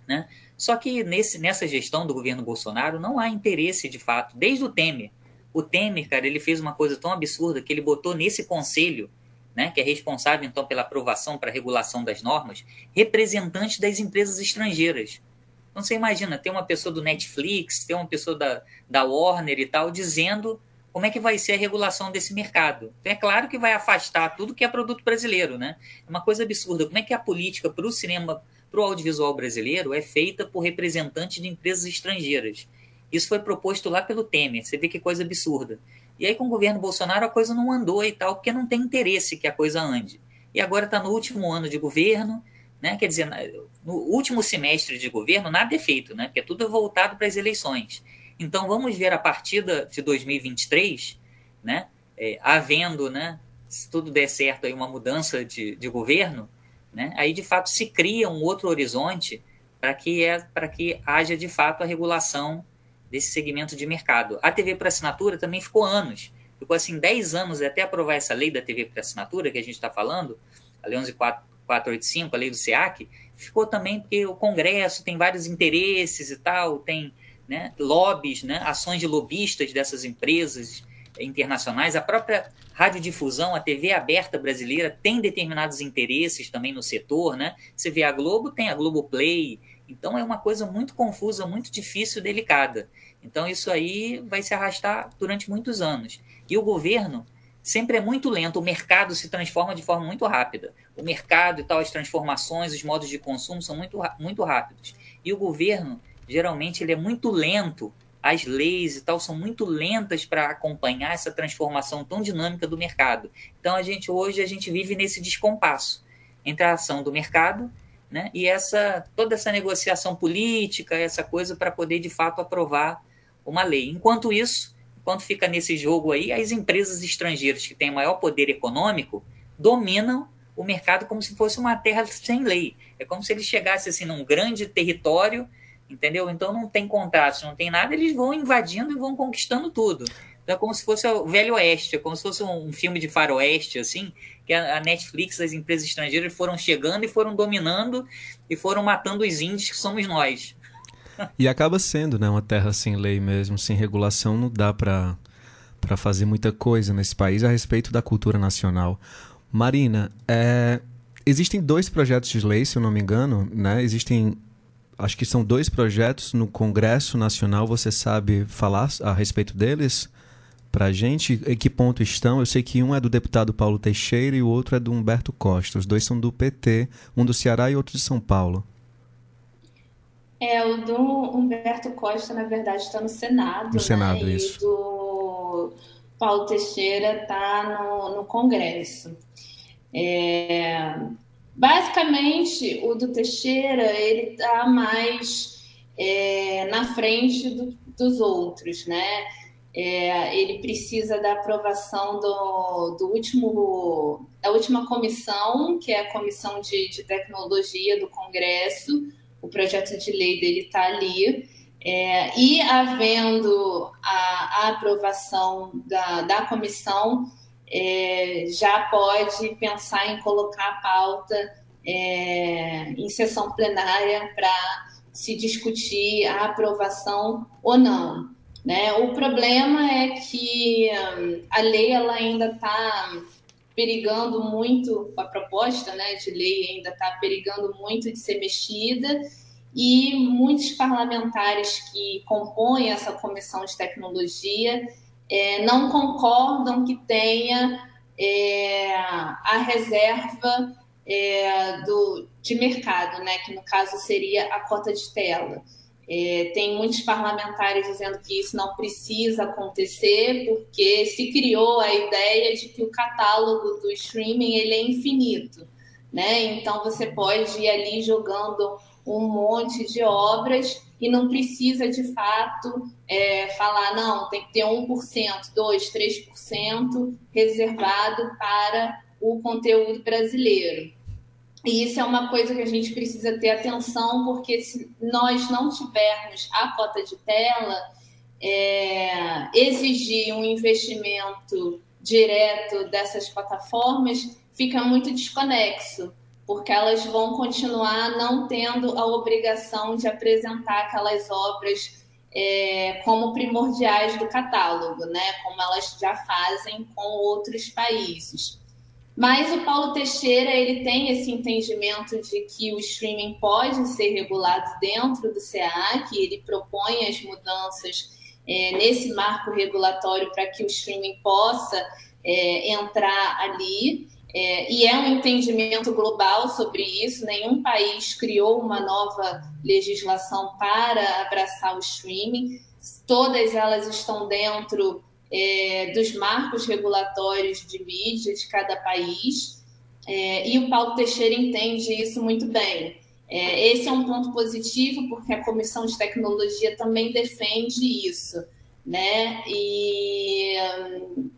[0.06, 0.28] Né?
[0.56, 4.68] Só que nesse, nessa gestão do governo Bolsonaro não há interesse de fato, desde o
[4.68, 5.10] Temer.
[5.56, 9.08] O Temer, cara, ele fez uma coisa tão absurda que ele botou nesse conselho,
[9.54, 12.62] né, que é responsável então pela aprovação para regulação das normas,
[12.94, 15.22] representantes das empresas estrangeiras.
[15.70, 19.64] Então você imagina, ter uma pessoa do Netflix, ter uma pessoa da, da Warner e
[19.64, 20.60] tal, dizendo
[20.92, 22.92] como é que vai ser a regulação desse mercado.
[23.00, 25.76] Então, é claro que vai afastar tudo que é produto brasileiro, né?
[26.06, 26.84] É uma coisa absurda.
[26.84, 30.60] Como é que a política para o cinema, para o audiovisual brasileiro é feita por
[30.60, 32.68] representantes de empresas estrangeiras?
[33.10, 34.64] Isso foi proposto lá pelo Temer.
[34.64, 35.78] Você vê que coisa absurda.
[36.18, 38.80] E aí, com o governo Bolsonaro, a coisa não andou e tal, porque não tem
[38.80, 40.20] interesse que a coisa ande.
[40.54, 42.42] E agora está no último ano de governo,
[42.80, 42.96] né?
[42.96, 43.28] Quer dizer,
[43.84, 46.26] no último semestre de governo, nada é feito, né?
[46.26, 48.02] Porque tudo é voltado para as eleições.
[48.38, 51.18] Então vamos ver a partida de 2023,
[51.62, 51.88] né?
[52.16, 53.38] É, havendo, né?
[53.68, 56.48] Se tudo der certo aí uma mudança de, de governo,
[56.92, 57.12] né?
[57.16, 59.42] Aí de fato se cria um outro horizonte
[59.80, 62.64] para que é para que haja de fato a regulação
[63.10, 64.38] desse segmento de mercado.
[64.42, 68.50] A TV por assinatura também ficou anos, ficou assim 10 anos até aprovar essa lei
[68.50, 70.38] da TV por assinatura que a gente está falando,
[70.82, 76.30] a Lei 11485, a lei do SEAC, ficou também porque o Congresso tem vários interesses
[76.30, 77.12] e tal, tem
[77.48, 80.84] né, lobbies, né, ações de lobistas dessas empresas
[81.18, 81.96] internacionais.
[81.96, 87.36] A própria radiodifusão, a TV aberta brasileira, tem determinados interesses também no setor.
[87.36, 87.54] Né?
[87.74, 89.58] Você vê a Globo, tem a Globoplay.
[89.88, 92.88] Então é uma coisa muito confusa, muito difícil, delicada.
[93.22, 96.20] Então isso aí vai se arrastar durante muitos anos.
[96.48, 97.26] E o governo
[97.62, 100.72] sempre é muito lento, o mercado se transforma de forma muito rápida.
[100.96, 104.94] O mercado e tal, as transformações, os modos de consumo são muito, muito rápidos.
[105.24, 110.24] E o governo geralmente ele é muito lento, as leis e tal são muito lentas
[110.24, 113.30] para acompanhar essa transformação tão dinâmica do mercado.
[113.60, 116.04] Então a gente hoje a gente vive nesse descompasso
[116.44, 117.70] entre a ação do mercado,
[118.10, 123.04] né, e essa toda essa negociação política, essa coisa para poder de fato aprovar
[123.44, 123.90] uma lei.
[123.90, 129.24] Enquanto isso, enquanto fica nesse jogo aí, as empresas estrangeiras que têm maior poder econômico
[129.58, 132.76] dominam o mercado como se fosse uma terra sem lei.
[132.98, 135.48] É como se eles chegassem assim num grande território
[135.88, 136.28] entendeu?
[136.28, 140.04] Então não tem contratos, não tem nada, eles vão invadindo e vão conquistando tudo.
[140.42, 143.08] Então é como se fosse o Velho Oeste, é como se fosse um filme de
[143.08, 144.12] faroeste, assim,
[144.46, 148.06] que a Netflix, as empresas estrangeiras foram chegando e foram dominando
[148.48, 150.54] e foram matando os índios que somos nós.
[151.38, 155.16] E acaba sendo, né, uma terra sem lei mesmo, sem regulação, não dá para
[155.78, 158.98] para fazer muita coisa nesse país a respeito da cultura nacional.
[159.52, 160.80] Marina, é,
[161.24, 163.82] existem dois projetos de lei, se eu não me engano, né?
[163.82, 164.36] Existem
[164.98, 167.66] acho que são dois projetos no Congresso Nacional.
[167.66, 170.08] Você sabe falar a respeito deles
[170.70, 171.40] para a gente?
[171.46, 172.40] Em que ponto estão?
[172.40, 175.32] Eu sei que um é do deputado Paulo Teixeira e o outro é do Humberto
[175.32, 175.78] Costa.
[175.78, 178.64] Os dois são do PT, um do Ceará e outro de São Paulo.
[180.38, 183.72] É, o do Humberto Costa, na verdade, está no Senado.
[183.72, 184.32] No Senado, né?
[184.32, 184.58] isso.
[184.58, 185.72] E do
[186.18, 189.16] Paulo Teixeira está no, no Congresso.
[189.94, 190.94] É,
[191.56, 195.64] Basicamente, o do Teixeira ele está mais
[195.96, 199.24] é, na frente do, dos outros, né?
[199.76, 206.62] É, ele precisa da aprovação do, do último, da última comissão, que é a Comissão
[206.62, 209.06] de, de Tecnologia do Congresso.
[209.42, 211.46] O projeto de lei dele está ali.
[211.84, 217.30] É, e havendo a, a aprovação da, da comissão,
[217.70, 221.54] é, já pode pensar em colocar a pauta
[221.86, 228.35] é, em sessão plenária para se discutir a aprovação ou não.
[228.66, 228.92] Né?
[228.94, 233.12] O problema é que hum, a lei ela ainda está
[233.76, 239.22] perigando muito, a proposta né, de lei ainda está perigando muito de ser mexida
[239.72, 244.84] e muitos parlamentares que compõem essa comissão de tecnologia
[245.30, 247.88] é, não concordam que tenha
[248.18, 255.14] é, a reserva é, do, de mercado, né, que no caso seria a cota de
[255.14, 255.62] tela.
[256.08, 262.54] É, tem muitos parlamentares dizendo que isso não precisa acontecer porque se criou a ideia
[262.54, 265.66] de que o catálogo do streaming ele é infinito,
[266.12, 266.44] né?
[266.44, 272.88] Então você pode ir ali jogando um monte de obras e não precisa de fato
[273.08, 280.95] é, falar, não, tem que ter 1%, 2%, 3% reservado para o conteúdo brasileiro.
[281.66, 285.68] E isso é uma coisa que a gente precisa ter atenção, porque se nós não
[285.68, 287.76] tivermos a cota de tela,
[288.40, 296.12] é, exigir um investimento direto dessas plataformas fica muito desconexo
[296.46, 304.16] porque elas vão continuar não tendo a obrigação de apresentar aquelas obras é, como primordiais
[304.18, 305.32] do catálogo, né?
[305.42, 308.60] Como elas já fazem com outros países.
[309.16, 314.78] Mas o Paulo Teixeira ele tem esse entendimento de que o streaming pode ser regulado
[314.78, 318.10] dentro do SEAC, ele propõe as mudanças
[318.46, 321.82] é, nesse marco regulatório para que o streaming possa
[322.22, 324.06] é, entrar ali.
[324.34, 327.24] É, e é um entendimento global sobre isso.
[327.24, 332.60] Nenhum país criou uma nova legislação para abraçar o streaming.
[333.06, 335.02] Todas elas estão dentro
[335.32, 339.64] é, dos marcos regulatórios de mídia de cada país.
[340.06, 342.96] É, e o Paulo Teixeira entende isso muito bem.
[343.28, 348.42] É, esse é um ponto positivo, porque a Comissão de Tecnologia também defende isso.
[348.84, 349.42] Né?
[349.48, 350.56] E
[351.02, 351.30] hum,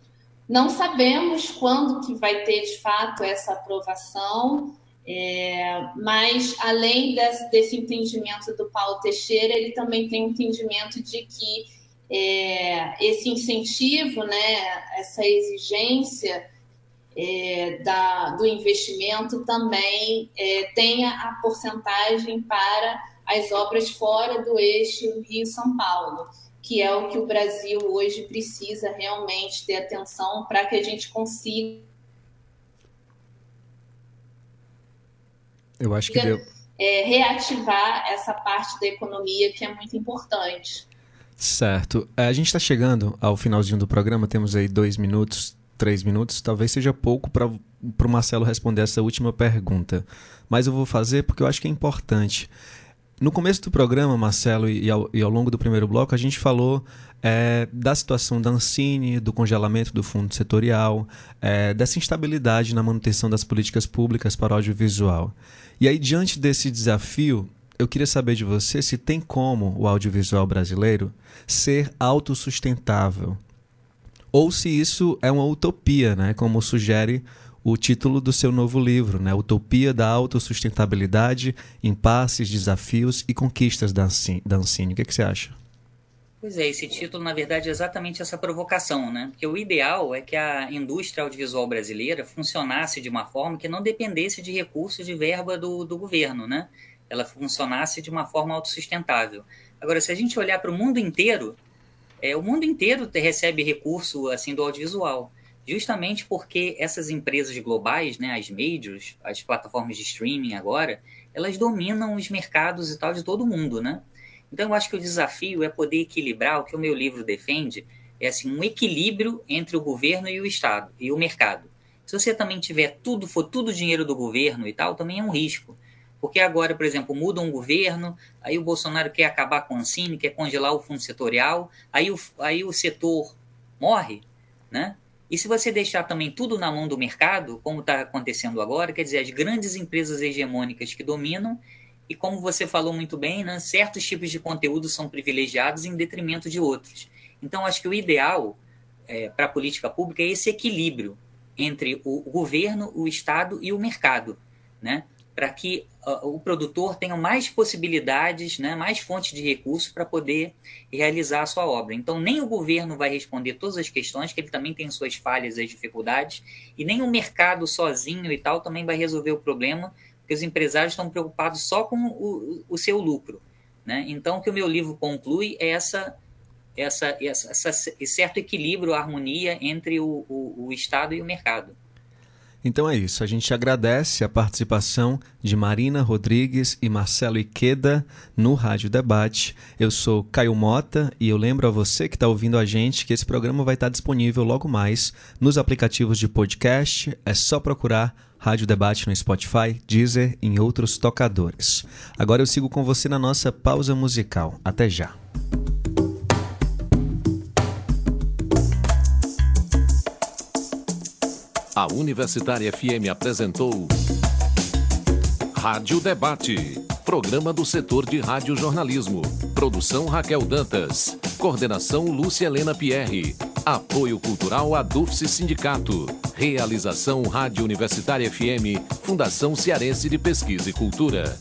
[0.49, 4.77] não sabemos quando que vai ter de fato essa aprovação,
[5.07, 11.23] é, mas além desse, desse, entendimento do Paulo Teixeira, ele também tem o entendimento de
[11.23, 11.78] que
[12.11, 16.49] é, esse incentivo, né, essa exigência
[17.17, 25.21] é, da, do investimento também é, tenha a porcentagem para as obras fora do eixo
[25.21, 26.29] Rio-São Paulo,
[26.63, 31.11] que é o que o Brasil hoje precisa realmente ter atenção para que a gente
[31.11, 31.83] consiga.
[35.79, 36.41] Eu acho que deu.
[36.79, 40.88] É, reativar essa parte da economia que é muito importante.
[41.41, 42.09] Certo.
[42.17, 46.41] É, a gente está chegando ao finalzinho do programa, temos aí dois minutos, três minutos.
[46.41, 50.05] Talvez seja pouco para o Marcelo responder essa última pergunta.
[50.49, 52.51] Mas eu vou fazer porque eu acho que é importante.
[53.21, 56.41] No começo do programa, Marcelo, e ao, e ao longo do primeiro bloco, a gente
[56.41, 56.85] falou
[57.23, 61.07] é, da situação da Ancine, do congelamento do fundo setorial,
[61.41, 65.33] é, dessa instabilidade na manutenção das políticas públicas para o audiovisual.
[65.81, 67.49] E aí, diante desse desafio,
[67.79, 71.13] eu queria saber de você se tem como o audiovisual brasileiro
[71.47, 73.37] ser autossustentável.
[74.33, 76.35] Ou se isso é uma utopia, né?
[76.35, 77.25] como sugere
[77.63, 79.35] o título do seu novo livro, né?
[79.35, 84.93] Utopia da Autossustentabilidade, Impasses, Desafios e Conquistas da Ancine.
[84.93, 85.51] O que, é que você acha?
[86.41, 89.29] Pois é, esse título, na verdade, é exatamente essa provocação, né?
[89.33, 93.83] Porque o ideal é que a indústria audiovisual brasileira funcionasse de uma forma que não
[93.83, 96.69] dependesse de recursos de verba do, do governo, né?
[97.09, 99.45] Ela funcionasse de uma forma autossustentável.
[99.81, 101.57] Agora, se a gente olhar para o mundo inteiro,
[102.21, 105.33] é, o mundo inteiro recebe recurso assim do audiovisual,
[105.67, 111.01] justamente porque essas empresas globais, né, as majors, as plataformas de streaming agora,
[111.35, 114.03] elas dominam os mercados e tal de todo mundo, né?
[114.53, 117.87] Então, eu acho que o desafio é poder equilibrar o que o meu livro defende,
[118.21, 121.69] é assim um equilíbrio entre o governo e o Estado e o mercado.
[122.05, 125.31] Se você também tiver tudo, for tudo dinheiro do governo e tal, também é um
[125.31, 125.77] risco.
[126.21, 130.19] Porque agora, por exemplo, muda um governo, aí o Bolsonaro quer acabar com a Ancine,
[130.19, 133.35] quer congelar o fundo setorial, aí o, aí o setor
[133.81, 134.23] morre,
[134.71, 134.97] né?
[135.31, 139.03] E se você deixar também tudo na mão do mercado, como está acontecendo agora, quer
[139.03, 141.61] dizer, as grandes empresas hegemônicas que dominam,
[142.09, 146.49] e como você falou muito bem, né, certos tipos de conteúdo são privilegiados em detrimento
[146.49, 147.11] de outros.
[147.43, 148.57] Então, acho que o ideal
[149.07, 151.17] é, para a política pública é esse equilíbrio
[151.57, 154.39] entre o governo, o Estado e o mercado,
[154.81, 155.05] né?
[155.39, 160.53] Para que uh, o produtor tenha mais possibilidades, né, mais fontes de recursos para poder
[160.93, 161.95] realizar a sua obra.
[161.95, 165.57] Então, nem o governo vai responder todas as questões, que ele também tem suas falhas
[165.57, 166.43] e dificuldades,
[166.77, 170.95] e nem o mercado sozinho e tal também vai resolver o problema, porque os empresários
[170.95, 173.41] estão preocupados só com o, o seu lucro.
[173.87, 174.07] Né?
[174.09, 176.17] Então, o que o meu livro conclui é essa,
[176.77, 181.77] essa, essa esse certo equilíbrio, harmonia entre o, o, o Estado e o mercado.
[182.65, 183.23] Então é isso.
[183.23, 188.05] A gente agradece a participação de Marina Rodrigues e Marcelo Iqueda
[188.37, 189.55] no Rádio Debate.
[189.79, 193.13] Eu sou Caio Mota e eu lembro a você que está ouvindo a gente que
[193.13, 197.17] esse programa vai estar disponível logo mais nos aplicativos de podcast.
[197.25, 201.85] É só procurar Rádio Debate no Spotify, Deezer e em outros tocadores.
[202.19, 204.61] Agora eu sigo com você na nossa pausa musical.
[204.65, 205.15] Até já.
[211.79, 213.87] A Universitária FM apresentou
[215.55, 219.23] Rádio Debate, programa do setor de radiojornalismo.
[219.55, 221.17] Produção Raquel Dantas.
[221.39, 223.37] Coordenação Lúcia Helena Pierre.
[223.65, 226.07] Apoio Cultural Adufse Sindicato.
[226.35, 231.39] Realização Rádio Universitária FM, Fundação Cearense de Pesquisa e Cultura.